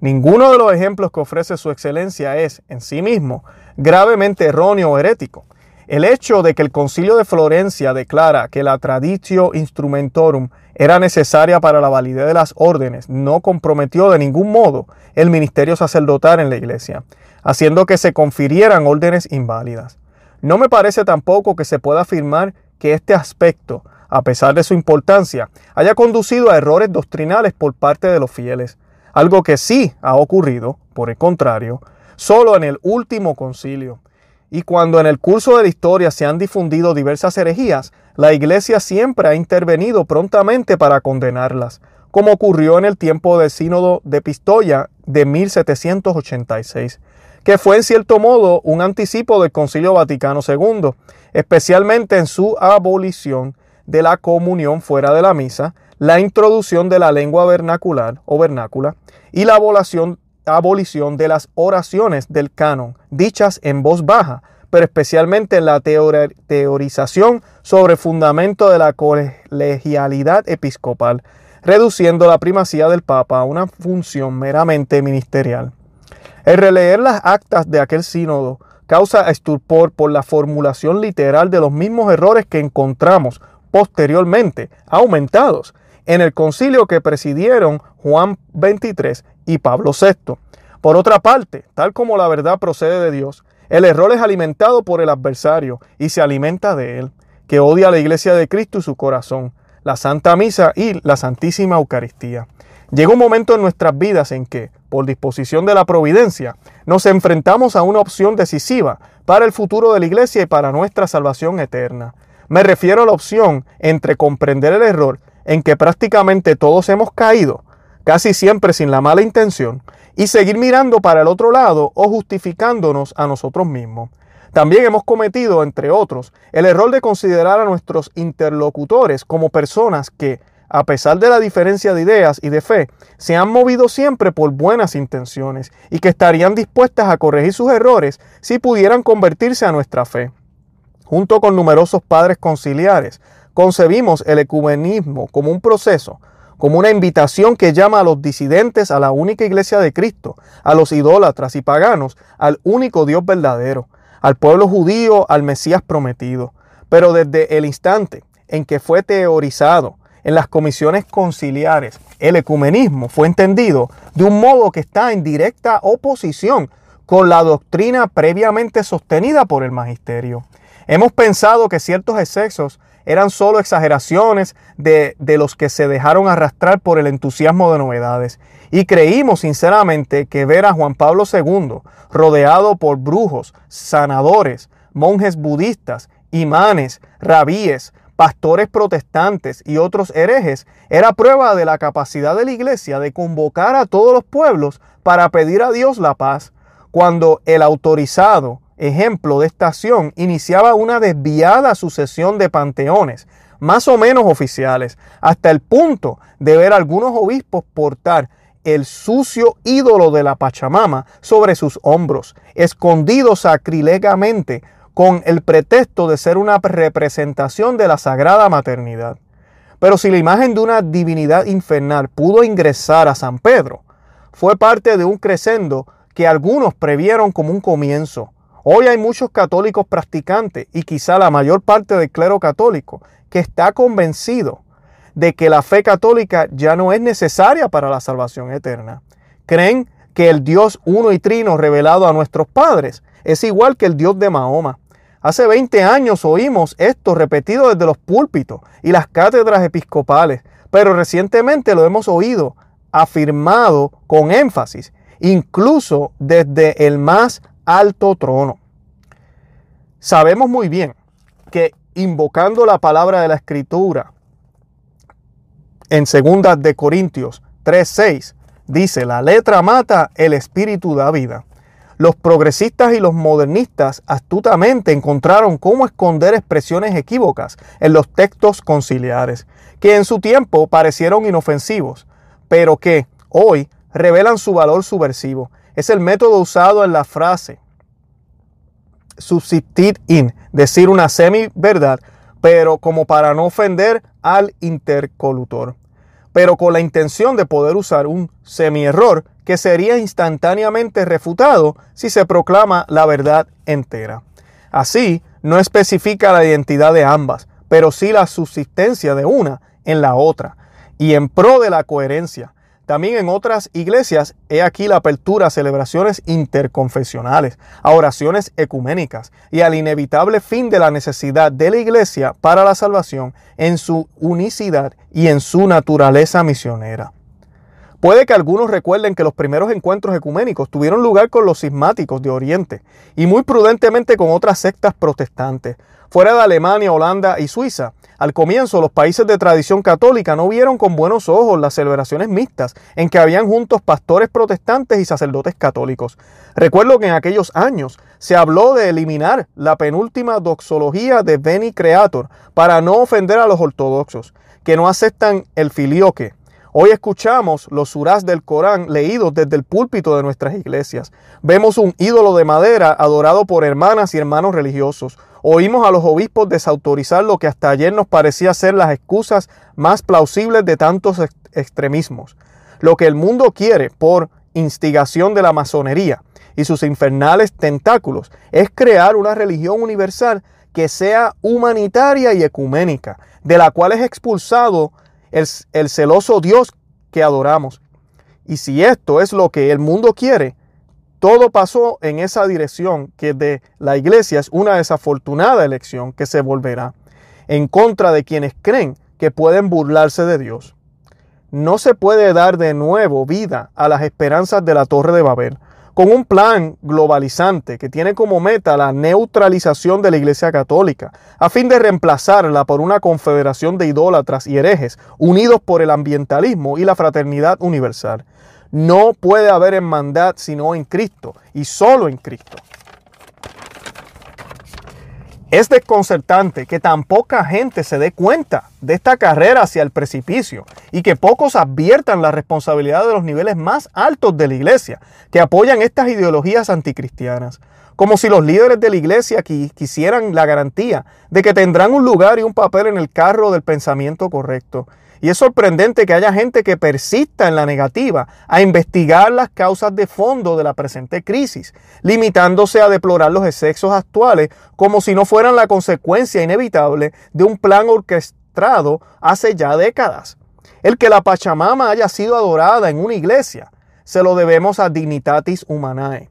[0.00, 3.42] Ninguno de los ejemplos que ofrece su excelencia es, en sí mismo,
[3.78, 5.46] gravemente erróneo o herético.
[5.88, 11.60] El hecho de que el Concilio de Florencia declara que la Traditio Instrumentorum era necesaria
[11.60, 16.50] para la validez de las órdenes no comprometió de ningún modo el ministerio sacerdotal en
[16.50, 17.02] la iglesia,
[17.42, 19.98] haciendo que se confirieran órdenes inválidas.
[20.40, 24.74] No me parece tampoco que se pueda afirmar que este aspecto, a pesar de su
[24.74, 28.78] importancia, haya conducido a errores doctrinales por parte de los fieles,
[29.12, 31.80] algo que sí ha ocurrido, por el contrario,
[32.16, 33.98] solo en el último concilio,
[34.54, 38.80] y cuando en el curso de la historia se han difundido diversas herejías, la Iglesia
[38.80, 41.80] siempre ha intervenido prontamente para condenarlas,
[42.10, 47.00] como ocurrió en el tiempo del Sínodo de Pistoia de 1786,
[47.44, 50.90] que fue en cierto modo un anticipo del Concilio Vaticano II,
[51.32, 57.10] especialmente en su abolición de la comunión fuera de la misa, la introducción de la
[57.10, 58.96] lengua vernacular o vernácula
[59.32, 65.58] y la abolición abolición de las oraciones del canon, dichas en voz baja, pero especialmente
[65.58, 71.22] en la teorización sobre el fundamento de la colegialidad episcopal,
[71.62, 75.72] reduciendo la primacía del Papa a una función meramente ministerial.
[76.44, 81.70] El releer las actas de aquel sínodo causa estupor por la formulación literal de los
[81.70, 83.40] mismos errores que encontramos
[83.70, 85.74] posteriormente, aumentados,
[86.06, 90.34] en el concilio que presidieron Juan XXIII y Pablo VI.
[90.80, 95.00] Por otra parte, tal como la verdad procede de Dios, el error es alimentado por
[95.00, 97.12] el adversario y se alimenta de él,
[97.46, 99.52] que odia a la iglesia de Cristo y su corazón,
[99.84, 102.46] la Santa Misa y la Santísima Eucaristía.
[102.90, 107.74] Llega un momento en nuestras vidas en que, por disposición de la providencia, nos enfrentamos
[107.74, 112.14] a una opción decisiva para el futuro de la iglesia y para nuestra salvación eterna.
[112.48, 117.64] Me refiero a la opción entre comprender el error en que prácticamente todos hemos caído,
[118.04, 119.82] casi siempre sin la mala intención,
[120.16, 124.10] y seguir mirando para el otro lado o justificándonos a nosotros mismos.
[124.52, 130.40] También hemos cometido, entre otros, el error de considerar a nuestros interlocutores como personas que,
[130.68, 134.50] a pesar de la diferencia de ideas y de fe, se han movido siempre por
[134.50, 140.04] buenas intenciones y que estarían dispuestas a corregir sus errores si pudieran convertirse a nuestra
[140.04, 140.30] fe.
[141.04, 143.20] Junto con numerosos padres conciliares,
[143.54, 146.20] concebimos el ecumenismo como un proceso,
[146.58, 150.74] como una invitación que llama a los disidentes a la única iglesia de Cristo, a
[150.74, 153.88] los idólatras y paganos, al único Dios verdadero,
[154.20, 156.52] al pueblo judío, al Mesías prometido.
[156.88, 163.26] Pero desde el instante en que fue teorizado en las comisiones conciliares, el ecumenismo fue
[163.26, 166.70] entendido de un modo que está en directa oposición
[167.06, 170.44] con la doctrina previamente sostenida por el magisterio.
[170.86, 176.80] Hemos pensado que ciertos excesos eran solo exageraciones de, de, los que se dejaron arrastrar
[176.80, 178.40] por el entusiasmo de novedades.
[178.70, 181.80] Y creímos sinceramente que ver a Juan Pablo II
[182.10, 191.54] rodeado por brujos, sanadores, monjes budistas, imanes, rabíes, pastores protestantes y otros herejes era prueba
[191.54, 195.72] de la capacidad de la iglesia de convocar a todos los pueblos para pedir a
[195.72, 196.52] Dios la paz,
[196.90, 203.28] cuando el autorizado ejemplo de esta acción iniciaba una desviada sucesión de panteones,
[203.60, 208.28] más o menos oficiales, hasta el punto de ver a algunos obispos portar
[208.64, 214.62] el sucio ídolo de la Pachamama sobre sus hombros, escondido sacrilegamente
[214.94, 219.18] con el pretexto de ser una representación de la sagrada maternidad.
[219.78, 223.82] Pero si la imagen de una divinidad infernal pudo ingresar a San Pedro,
[224.32, 228.32] fue parte de un crescendo que algunos previeron como un comienzo.
[228.64, 233.72] Hoy hay muchos católicos practicantes y quizá la mayor parte del clero católico que está
[233.72, 234.62] convencido
[235.16, 239.02] de que la fe católica ya no es necesaria para la salvación eterna.
[239.46, 243.96] Creen que el Dios uno y trino revelado a nuestros padres es igual que el
[243.96, 244.78] Dios de Mahoma.
[245.20, 251.74] Hace 20 años oímos esto repetido desde los púlpitos y las cátedras episcopales, pero recientemente
[251.74, 252.54] lo hemos oído
[252.92, 257.42] afirmado con énfasis, incluso desde el más
[257.78, 258.58] alto trono.
[259.98, 260.94] Sabemos muy bien
[261.50, 264.12] que invocando la palabra de la escritura
[265.88, 268.34] en 2 de Corintios 3:6
[268.66, 271.44] dice, la letra mata, el espíritu da vida.
[271.98, 279.46] Los progresistas y los modernistas astutamente encontraron cómo esconder expresiones equívocas en los textos conciliares,
[279.78, 282.06] que en su tiempo parecieron inofensivos,
[282.48, 285.50] pero que hoy revelan su valor subversivo.
[285.76, 287.58] Es el método usado en la frase
[289.18, 292.00] subsistir in, decir una semi-verdad,
[292.40, 295.76] pero como para no ofender al intercolutor,
[296.32, 302.26] pero con la intención de poder usar un semi-error que sería instantáneamente refutado si se
[302.26, 304.22] proclama la verdad entera.
[304.70, 310.14] Así, no especifica la identidad de ambas, pero sí la subsistencia de una en la
[310.14, 310.56] otra,
[310.98, 312.54] y en pro de la coherencia.
[312.86, 319.60] También en otras iglesias, he aquí la apertura a celebraciones interconfesionales, a oraciones ecuménicas y
[319.60, 324.94] al inevitable fin de la necesidad de la iglesia para la salvación en su unicidad
[325.12, 327.12] y en su naturaleza misionera.
[328.00, 332.30] Puede que algunos recuerden que los primeros encuentros ecuménicos tuvieron lugar con los cismáticos de
[332.30, 332.82] Oriente
[333.14, 335.76] y muy prudentemente con otras sectas protestantes.
[336.10, 340.78] Fuera de Alemania, Holanda y Suiza, al comienzo los países de tradición católica no vieron
[340.78, 346.16] con buenos ojos las celebraciones mixtas en que habían juntos pastores protestantes y sacerdotes católicos.
[346.54, 352.28] Recuerdo que en aquellos años se habló de eliminar la penúltima doxología de Beni Creator
[352.54, 356.32] para no ofender a los ortodoxos, que no aceptan el filioque
[356.74, 361.12] Hoy escuchamos los surás del Corán leídos desde el púlpito de nuestras iglesias.
[361.42, 365.18] Vemos un ídolo de madera adorado por hermanas y hermanos religiosos.
[365.42, 370.02] Oímos a los obispos desautorizar lo que hasta ayer nos parecía ser las excusas más
[370.02, 371.18] plausibles de tantos
[371.52, 372.36] extremismos.
[372.80, 376.22] Lo que el mundo quiere por instigación de la masonería
[376.56, 383.58] y sus infernales tentáculos es crear una religión universal que sea humanitaria y ecuménica, de
[383.58, 384.92] la cual es expulsado
[385.30, 386.72] el, celoso Dios
[387.10, 387.80] que adoramos.
[388.46, 390.56] Y si esto es lo que el mundo quiere,
[391.22, 396.40] todo pasó en esa dirección que de la iglesia es una desafortunada elección que se
[396.40, 396.94] volverá
[397.46, 400.74] en contra de quienes creen que pueden burlarse de Dios.
[401.52, 405.58] No se puede dar de nuevo vida a las esperanzas de la Torre de Babel
[405.94, 411.48] con un plan globalizante que tiene como meta la neutralización de la Iglesia Católica, a
[411.50, 416.84] fin de reemplazarla por una confederación de idólatras y herejes unidos por el ambientalismo y
[416.84, 418.24] la fraternidad universal.
[418.72, 422.56] No puede haber hermandad sino en Cristo y solo en Cristo.
[425.50, 430.64] Es desconcertante que tan poca gente se dé cuenta de esta carrera hacia el precipicio
[430.90, 435.00] y que pocos adviertan la responsabilidad de los niveles más altos de la iglesia
[435.30, 437.60] que apoyan estas ideologías anticristianas.
[437.94, 442.38] Como si los líderes de la iglesia quisieran la garantía de que tendrán un lugar
[442.38, 444.88] y un papel en el carro del pensamiento correcto
[445.22, 449.94] y es sorprendente que haya gente que persista en la negativa a investigar las causas
[449.94, 455.24] de fondo de la presente crisis, limitándose a deplorar los excesos actuales como si no
[455.24, 460.38] fueran la consecuencia inevitable de un plan orquestado hace ya décadas.
[460.82, 463.70] El que la Pachamama haya sido adorada en una iglesia,
[464.02, 466.30] se lo debemos a Dignitatis Humanae.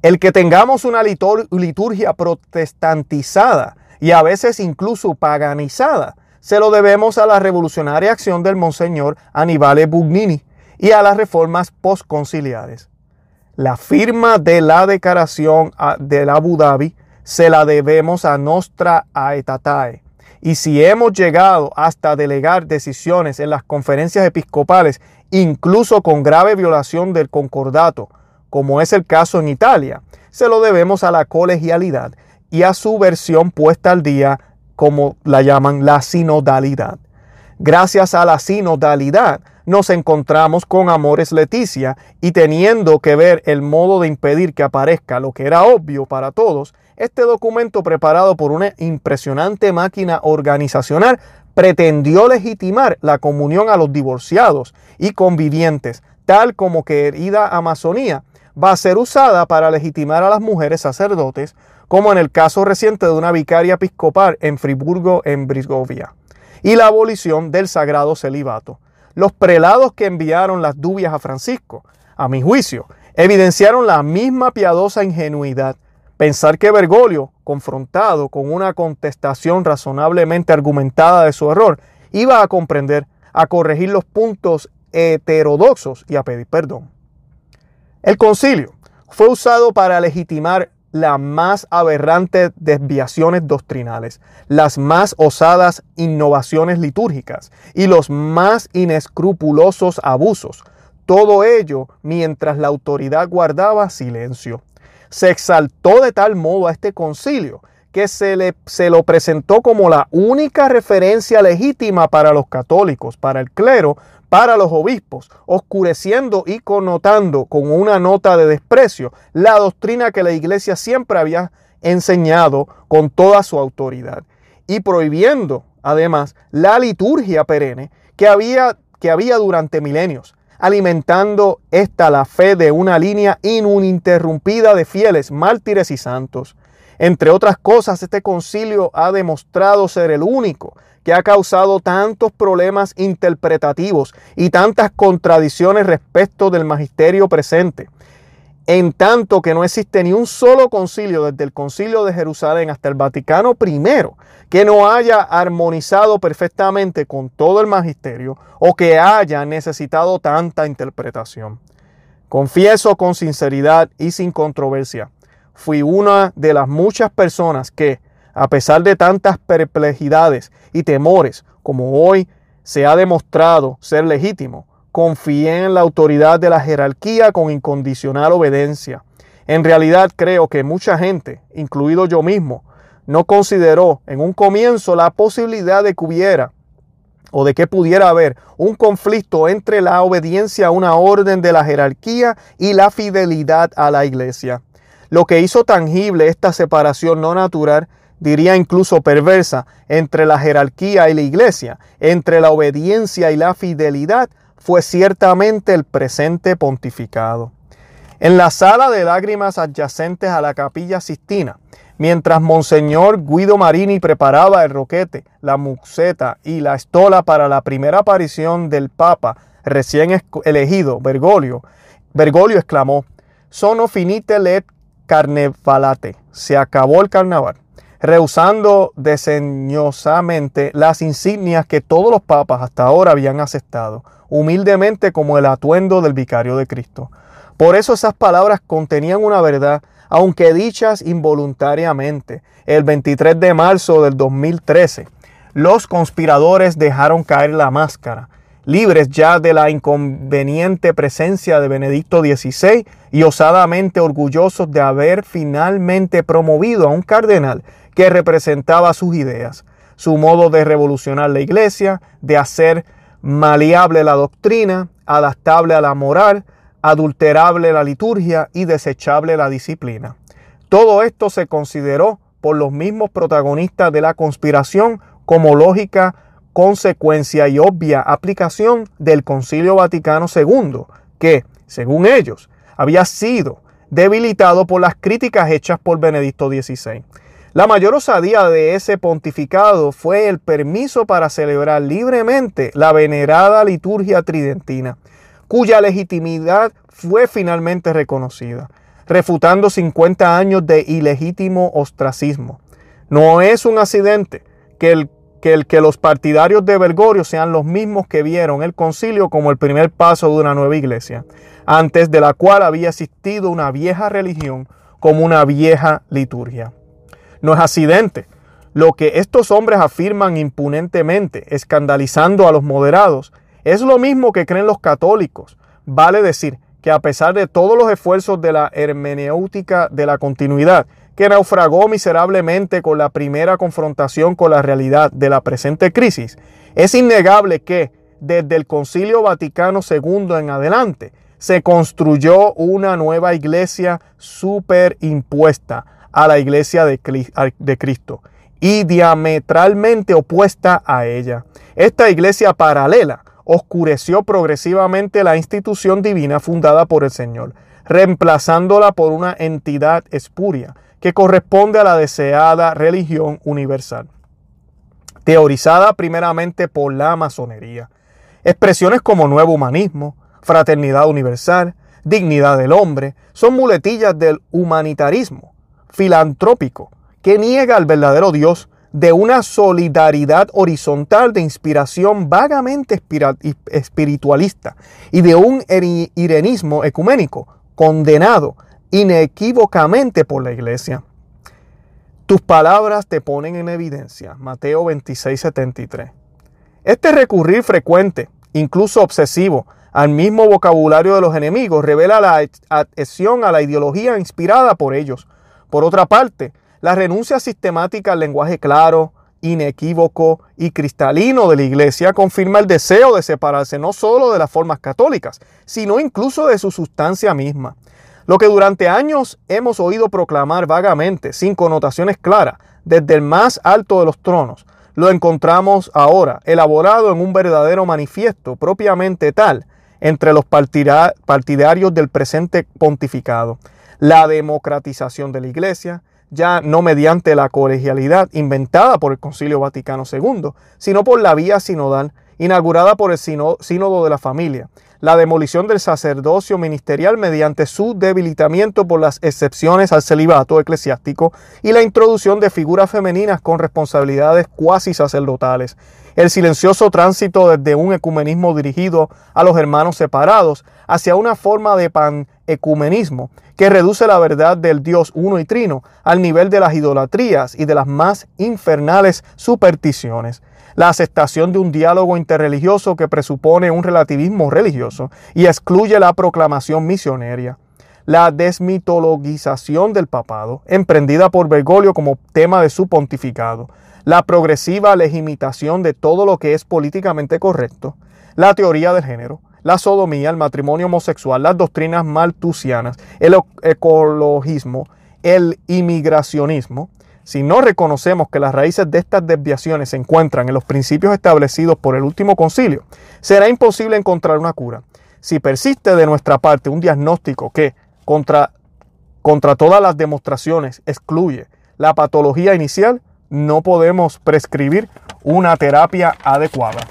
[0.00, 6.16] El que tengamos una liturgia protestantizada y a veces incluso paganizada,
[6.46, 10.44] se lo debemos a la revolucionaria acción del Monseñor Aníbal Bugnini
[10.78, 12.88] y a las reformas postconciliares.
[13.56, 16.94] La firma de la declaración de Abu Dhabi
[17.24, 20.04] se la debemos a Nostra Aetatae.
[20.40, 25.00] Y si hemos llegado hasta delegar decisiones en las conferencias episcopales,
[25.32, 28.08] incluso con grave violación del concordato,
[28.50, 32.12] como es el caso en Italia, se lo debemos a la colegialidad
[32.52, 34.38] y a su versión puesta al día
[34.76, 36.98] como la llaman la sinodalidad.
[37.58, 44.00] Gracias a la sinodalidad nos encontramos con Amores Leticia y teniendo que ver el modo
[44.00, 48.74] de impedir que aparezca lo que era obvio para todos, este documento preparado por una
[48.78, 51.18] impresionante máquina organizacional
[51.54, 58.22] pretendió legitimar la comunión a los divorciados y convivientes, tal como querida Amazonía
[58.62, 61.54] va a ser usada para legitimar a las mujeres sacerdotes,
[61.88, 66.14] como en el caso reciente de una vicaria episcopal en Friburgo, en Brisgovia,
[66.62, 68.80] y la abolición del sagrado celibato.
[69.14, 71.84] Los prelados que enviaron las dubias a Francisco,
[72.16, 75.76] a mi juicio, evidenciaron la misma piadosa ingenuidad.
[76.16, 81.78] Pensar que Bergoglio, confrontado con una contestación razonablemente argumentada de su error,
[82.12, 86.90] iba a comprender, a corregir los puntos heterodoxos y a pedir perdón.
[88.02, 88.72] El concilio
[89.08, 90.70] fue usado para legitimar
[91.00, 100.64] las más aberrantes desviaciones doctrinales, las más osadas innovaciones litúrgicas y los más inescrupulosos abusos.
[101.04, 104.62] Todo ello mientras la autoridad guardaba silencio.
[105.08, 107.60] Se exaltó de tal modo a este concilio
[107.92, 113.40] que se, le, se lo presentó como la única referencia legítima para los católicos, para
[113.40, 113.96] el clero,
[114.28, 120.32] para los obispos, oscureciendo y connotando con una nota de desprecio la doctrina que la
[120.32, 121.52] iglesia siempre había
[121.82, 124.24] enseñado con toda su autoridad
[124.66, 132.24] y prohibiendo además la liturgia perenne que había, que había durante milenios, alimentando esta la
[132.24, 136.56] fe de una línea ininterrumpida de fieles, mártires y santos.
[136.98, 140.74] Entre otras cosas, este concilio ha demostrado ser el único
[141.06, 147.88] que ha causado tantos problemas interpretativos y tantas contradicciones respecto del magisterio presente.
[148.66, 152.88] En tanto que no existe ni un solo concilio, desde el concilio de Jerusalén hasta
[152.88, 153.80] el Vaticano I,
[154.48, 161.60] que no haya armonizado perfectamente con todo el magisterio o que haya necesitado tanta interpretación.
[162.28, 165.08] Confieso con sinceridad y sin controversia
[165.54, 168.00] fui una de las muchas personas que,
[168.36, 172.28] a pesar de tantas perplejidades y temores como hoy
[172.62, 179.04] se ha demostrado ser legítimo, confié en la autoridad de la jerarquía con incondicional obediencia.
[179.46, 182.62] En realidad creo que mucha gente, incluido yo mismo,
[183.06, 186.52] no consideró en un comienzo la posibilidad de que hubiera
[187.30, 191.64] o de que pudiera haber un conflicto entre la obediencia a una orden de la
[191.64, 194.60] jerarquía y la fidelidad a la iglesia.
[195.08, 197.88] Lo que hizo tangible esta separación no natural,
[198.20, 204.28] diría incluso perversa, entre la jerarquía y la iglesia, entre la obediencia y la fidelidad,
[204.56, 207.52] fue ciertamente el presente pontificado.
[208.18, 211.58] En la sala de lágrimas adyacentes a la capilla Sistina,
[211.98, 217.98] mientras Monseñor Guido Marini preparaba el roquete, la muxeta y la estola para la primera
[217.98, 221.62] aparición del Papa recién elegido, Bergoglio,
[222.14, 223.04] Bergoglio exclamó,
[223.50, 224.64] Sono finite let
[225.06, 226.16] carnevalate.
[226.32, 227.56] Se acabó el carnaval,
[228.06, 235.46] rehusando deseñosamente las insignias que todos los papas hasta ahora habían aceptado, humildemente como el
[235.46, 237.10] atuendo del vicario de Cristo.
[237.56, 242.42] Por eso esas palabras contenían una verdad, aunque dichas involuntariamente.
[242.64, 245.08] El 23 de marzo del 2013,
[245.52, 248.28] los conspiradores dejaron caer la máscara
[248.66, 256.24] libres ya de la inconveniente presencia de Benedicto XVI y osadamente orgullosos de haber finalmente
[256.24, 257.62] promovido a un cardenal
[257.96, 259.64] que representaba sus ideas,
[259.96, 262.84] su modo de revolucionar la iglesia, de hacer
[263.22, 266.44] maleable la doctrina, adaptable a la moral,
[266.82, 270.16] adulterable la liturgia y desechable la disciplina.
[270.68, 276.14] Todo esto se consideró por los mismos protagonistas de la conspiración como lógica
[276.52, 280.82] consecuencia y obvia aplicación del Concilio Vaticano II,
[281.18, 287.02] que, según ellos, había sido debilitado por las críticas hechas por Benedicto XVI.
[287.56, 294.20] La mayor osadía de ese pontificado fue el permiso para celebrar libremente la venerada liturgia
[294.20, 294.98] tridentina,
[295.48, 298.68] cuya legitimidad fue finalmente reconocida,
[299.06, 302.60] refutando 50 años de ilegítimo ostracismo.
[303.08, 304.44] No es un accidente
[304.78, 305.08] que el
[305.66, 309.90] que los partidarios de Bergoglio sean los mismos que vieron el concilio como el primer
[309.90, 311.24] paso de una nueva iglesia,
[311.64, 314.68] antes de la cual había existido una vieja religión
[315.00, 316.74] como una vieja liturgia.
[317.40, 318.26] No es accidente.
[318.72, 323.32] Lo que estos hombres afirman impunentemente, escandalizando a los moderados,
[323.64, 325.56] es lo mismo que creen los católicos.
[325.86, 330.86] Vale decir que a pesar de todos los esfuerzos de la hermenéutica de la continuidad,
[331.16, 336.36] que naufragó miserablemente con la primera confrontación con la realidad de la presente crisis,
[336.74, 344.00] es innegable que desde el Concilio Vaticano II en adelante se construyó una nueva iglesia
[344.18, 348.22] superimpuesta a la iglesia de Cristo
[348.58, 351.44] y diametralmente opuesta a ella.
[351.74, 357.52] Esta iglesia paralela oscureció progresivamente la institución divina fundada por el Señor,
[357.84, 364.08] reemplazándola por una entidad espuria que corresponde a la deseada religión universal,
[365.22, 367.90] teorizada primeramente por la masonería.
[368.42, 375.55] Expresiones como nuevo humanismo, fraternidad universal, dignidad del hombre, son muletillas del humanitarismo
[375.96, 376.90] filantrópico
[377.22, 383.02] que niega al verdadero Dios de una solidaridad horizontal de inspiración vagamente
[383.70, 384.76] espiritualista
[385.10, 385.64] y de un
[386.14, 388.56] irenismo ecuménico condenado
[388.90, 391.02] inequívocamente por la iglesia.
[392.26, 394.34] Tus palabras te ponen en evidencia.
[394.34, 396.10] Mateo 26, 73.
[396.84, 403.52] Este recurrir frecuente, incluso obsesivo, al mismo vocabulario de los enemigos revela la adhesión a
[403.52, 405.26] la ideología inspirada por ellos.
[405.76, 409.12] Por otra parte, la renuncia sistemática al lenguaje claro,
[409.42, 414.50] inequívoco y cristalino de la Iglesia confirma el deseo de separarse no solo de las
[414.50, 417.76] formas católicas, sino incluso de su sustancia misma.
[418.24, 422.54] Lo que durante años hemos oído proclamar vagamente, sin connotaciones claras,
[422.86, 424.64] desde el más alto de los tronos,
[424.94, 429.66] lo encontramos ahora elaborado en un verdadero manifiesto propiamente tal
[430.00, 433.58] entre los partidarios del presente pontificado.
[433.98, 440.04] La democratización de la Iglesia, ya no mediante la colegialidad inventada por el Concilio Vaticano
[440.10, 444.68] II, sino por la vía sinodal inaugurada por el Sínodo de la Familia,
[445.06, 451.32] la demolición del sacerdocio ministerial mediante su debilitamiento por las excepciones al celibato eclesiástico
[451.62, 455.76] y la introducción de figuras femeninas con responsabilidades cuasi sacerdotales,
[456.16, 461.88] el silencioso tránsito desde un ecumenismo dirigido a los hermanos separados hacia una forma de
[461.88, 467.54] panecumenismo que reduce la verdad del Dios uno y trino al nivel de las idolatrías
[467.54, 470.42] y de las más infernales supersticiones
[470.76, 476.86] la aceptación de un diálogo interreligioso que presupone un relativismo religioso y excluye la proclamación
[476.86, 477.58] misionaria,
[478.04, 483.68] la desmitologización del papado, emprendida por Bergoglio como tema de su pontificado,
[484.04, 487.96] la progresiva legitimación de todo lo que es políticamente correcto,
[488.36, 494.86] la teoría del género, la sodomía, el matrimonio homosexual, las doctrinas maltusianas, el ecologismo,
[495.24, 496.90] el inmigracionismo,
[497.26, 501.76] si no reconocemos que las raíces de estas desviaciones se encuentran en los principios establecidos
[501.76, 502.84] por el último concilio,
[503.20, 504.84] será imposible encontrar una cura.
[505.18, 507.74] Si persiste de nuestra parte un diagnóstico que,
[508.04, 508.52] contra,
[509.22, 511.48] contra todas las demostraciones, excluye
[511.78, 514.88] la patología inicial, no podemos prescribir
[515.24, 516.82] una terapia adecuada.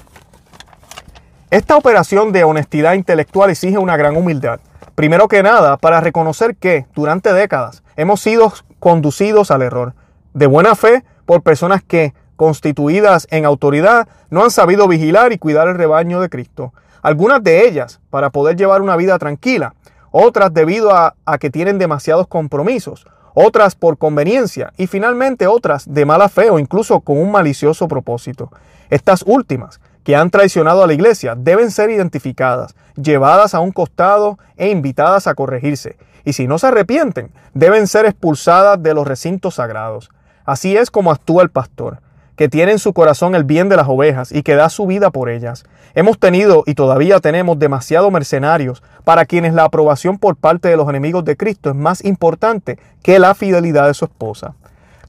[1.50, 4.60] Esta operación de honestidad intelectual exige una gran humildad.
[4.96, 9.94] Primero que nada, para reconocer que, durante décadas, hemos sido conducidos al error
[10.36, 15.66] de buena fe por personas que, constituidas en autoridad, no han sabido vigilar y cuidar
[15.66, 16.74] el rebaño de Cristo.
[17.00, 19.74] Algunas de ellas para poder llevar una vida tranquila,
[20.10, 26.28] otras debido a, que tienen demasiados compromisos, otras por conveniencia y finalmente otras de mala
[26.28, 28.50] fe o incluso con un malicioso propósito.
[28.90, 34.38] Estas últimas, que han traicionado a la iglesia, deben ser identificadas, llevadas a un costado
[34.58, 35.96] e invitadas a corregirse.
[36.24, 40.10] Y si no se arrepienten, deben ser expulsadas de los recintos sagrados.
[40.46, 41.98] Así es como actúa el pastor,
[42.36, 45.10] que tiene en su corazón el bien de las ovejas y que da su vida
[45.10, 45.64] por ellas.
[45.94, 50.88] Hemos tenido y todavía tenemos demasiados mercenarios para quienes la aprobación por parte de los
[50.88, 54.54] enemigos de Cristo es más importante que la fidelidad de su esposa.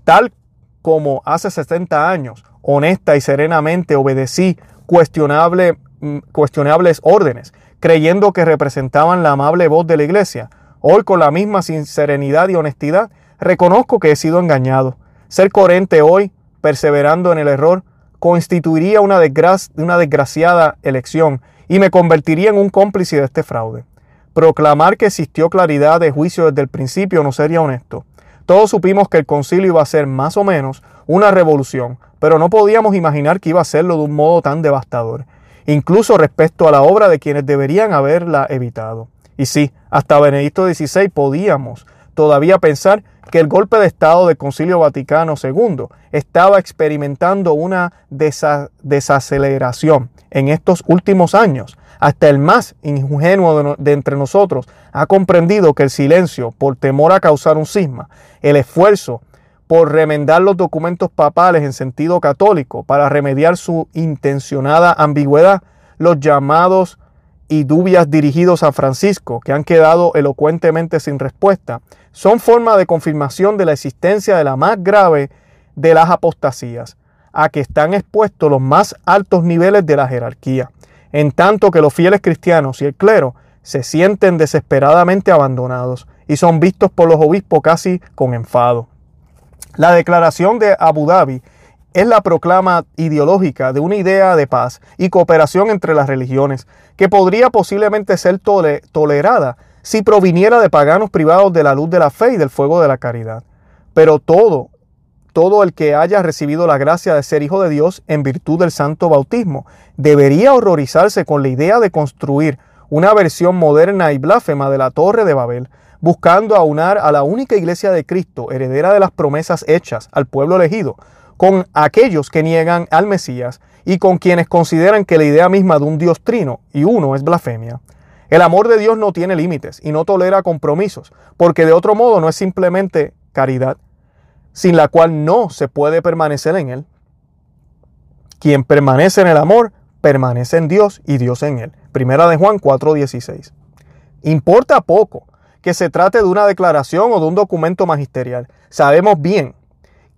[0.04, 0.34] Tal
[0.82, 4.58] como hace 70 años, honesta y serenamente obedecí
[4.88, 11.30] mm, cuestionables órdenes, creyendo que representaban la amable voz de la iglesia, hoy con la
[11.30, 14.98] misma serenidad y honestidad, reconozco que he sido engañado
[15.28, 17.84] ser coherente hoy, perseverando en el error,
[18.20, 19.20] constituiría una,
[19.76, 23.84] una desgraciada elección y me convertiría en un cómplice de este fraude.
[24.34, 28.06] Proclamar que existió claridad de juicio desde el principio no sería honesto.
[28.46, 32.50] Todos supimos que el concilio iba a ser más o menos una revolución, pero no
[32.50, 35.26] podíamos imaginar que iba a serlo de un modo tan devastador,
[35.66, 39.10] incluso respecto a la obra de quienes deberían haberla evitado.
[39.38, 44.80] Y sí, hasta Benedicto XVI podíamos todavía pensar que el golpe de Estado del Concilio
[44.80, 53.92] Vaticano II estaba experimentando una desaceleración en estos últimos años, Hasta el más ingenuo de,
[53.92, 58.10] entre nosotros ha comprendido que el silencio, por temor a causar un cisma,
[58.42, 59.22] el esfuerzo
[59.66, 65.64] por remendar los documentos papales en sentido católico para remediar su intencionada ambigüedad,
[65.98, 67.00] los llamados
[67.48, 71.82] y dubias dirigidos a Francisco, que han quedado elocuentemente sin respuesta,
[72.12, 75.30] son forma de confirmación de la existencia de la más grave
[75.76, 76.98] de las apostasías,
[77.32, 80.72] a que están expuestos los más altos niveles de la jerarquía,
[81.12, 86.60] en tanto que los fieles cristianos y el clero se sienten desesperadamente abandonados y son
[86.60, 88.88] vistos por los obispos casi con enfado.
[89.76, 91.41] La declaración de Abu Dhabi
[91.98, 97.10] es la proclama ideológica de una idea de paz y cooperación entre las religiones, que
[97.10, 102.34] podría posiblemente ser tolerada si proviniera de paganos privados de la luz de la fe
[102.34, 103.43] y del fuego de la caridad.
[103.95, 104.70] Pero todo,
[105.34, 108.70] todo el que haya recibido la gracia de ser hijo de Dios en virtud del
[108.70, 114.78] santo bautismo, debería horrorizarse con la idea de construir una versión moderna y blasfema de
[114.78, 115.70] la Torre de Babel,
[116.00, 120.58] buscando aunar a la única iglesia de Cristo, heredera de las promesas hechas al pueblo
[120.58, 120.95] elegido,
[121.38, 125.86] con aquellos que niegan al Mesías y con quienes consideran que la idea misma de
[125.86, 127.80] un Dios trino y uno es blasfemia.
[128.30, 132.20] El amor de Dios no tiene límites y no tolera compromisos, porque de otro modo
[132.20, 133.78] no es simplemente caridad,
[134.52, 136.86] sin la cual no se puede permanecer en Él.
[138.40, 139.72] Quien permanece en el amor,
[140.02, 141.72] permanece en Dios y Dios en Él.
[141.92, 143.54] Primera de Juan 4:16.
[144.24, 145.28] Importa poco
[145.62, 148.48] que se trate de una declaración o de un documento magisterial.
[148.70, 149.56] Sabemos bien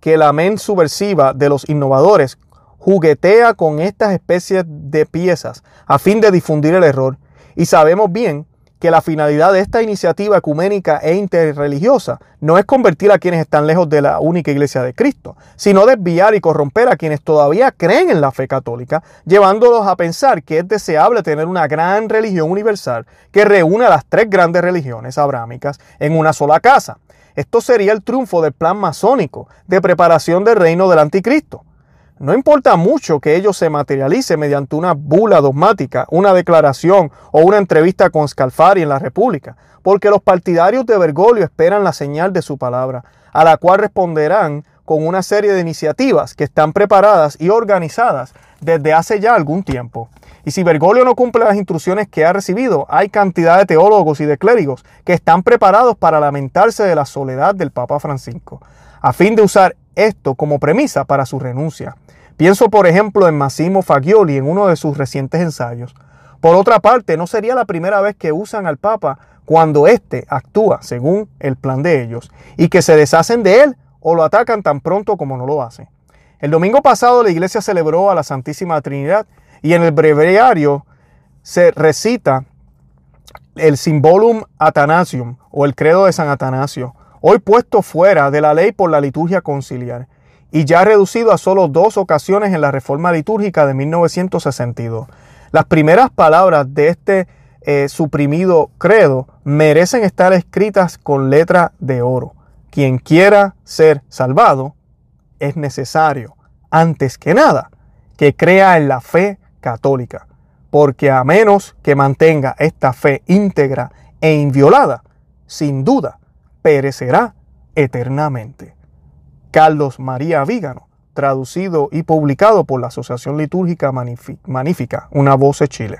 [0.00, 2.38] que la mente subversiva de los innovadores
[2.78, 7.18] juguetea con estas especies de piezas a fin de difundir el error.
[7.54, 8.46] Y sabemos bien
[8.80, 13.66] que la finalidad de esta iniciativa ecuménica e interreligiosa no es convertir a quienes están
[13.66, 18.10] lejos de la única iglesia de Cristo, sino desviar y corromper a quienes todavía creen
[18.10, 23.06] en la fe católica, llevándolos a pensar que es deseable tener una gran religión universal
[23.30, 26.96] que reúna las tres grandes religiones abrámicas en una sola casa.
[27.36, 31.64] Esto sería el triunfo del plan masónico de preparación del reino del anticristo.
[32.20, 37.56] No importa mucho que ello se materialice mediante una bula dogmática, una declaración o una
[37.56, 42.42] entrevista con Scalfari en la República, porque los partidarios de Bergoglio esperan la señal de
[42.42, 47.48] su palabra, a la cual responderán con una serie de iniciativas que están preparadas y
[47.48, 50.10] organizadas desde hace ya algún tiempo.
[50.44, 54.26] Y si Bergoglio no cumple las instrucciones que ha recibido, hay cantidad de teólogos y
[54.26, 58.60] de clérigos que están preparados para lamentarse de la soledad del Papa Francisco,
[59.00, 61.96] a fin de usar esto como premisa para su renuncia.
[62.40, 65.94] Pienso, por ejemplo, en Massimo Fagioli en uno de sus recientes ensayos.
[66.40, 70.80] Por otra parte, no sería la primera vez que usan al Papa cuando éste actúa
[70.80, 74.80] según el plan de ellos y que se deshacen de él o lo atacan tan
[74.80, 75.90] pronto como no lo hace.
[76.38, 79.26] El domingo pasado la iglesia celebró a la Santísima Trinidad
[79.60, 80.86] y en el breviario
[81.42, 82.46] se recita
[83.54, 88.72] el Symbolum Athanasium o el credo de San Atanasio, hoy puesto fuera de la ley
[88.72, 90.08] por la liturgia conciliar
[90.52, 95.06] y ya reducido a solo dos ocasiones en la reforma litúrgica de 1962.
[95.52, 97.28] Las primeras palabras de este
[97.62, 102.34] eh, suprimido credo merecen estar escritas con letra de oro.
[102.70, 104.74] Quien quiera ser salvado
[105.40, 106.36] es necesario,
[106.70, 107.70] antes que nada,
[108.16, 110.26] que crea en la fe católica,
[110.70, 113.90] porque a menos que mantenga esta fe íntegra
[114.20, 115.02] e inviolada,
[115.46, 116.18] sin duda
[116.62, 117.34] perecerá
[117.74, 118.79] eternamente.
[119.50, 125.98] Carlos María Vígano, traducido y publicado por la Asociación Litúrgica Magnífica, Una Voz de Chile.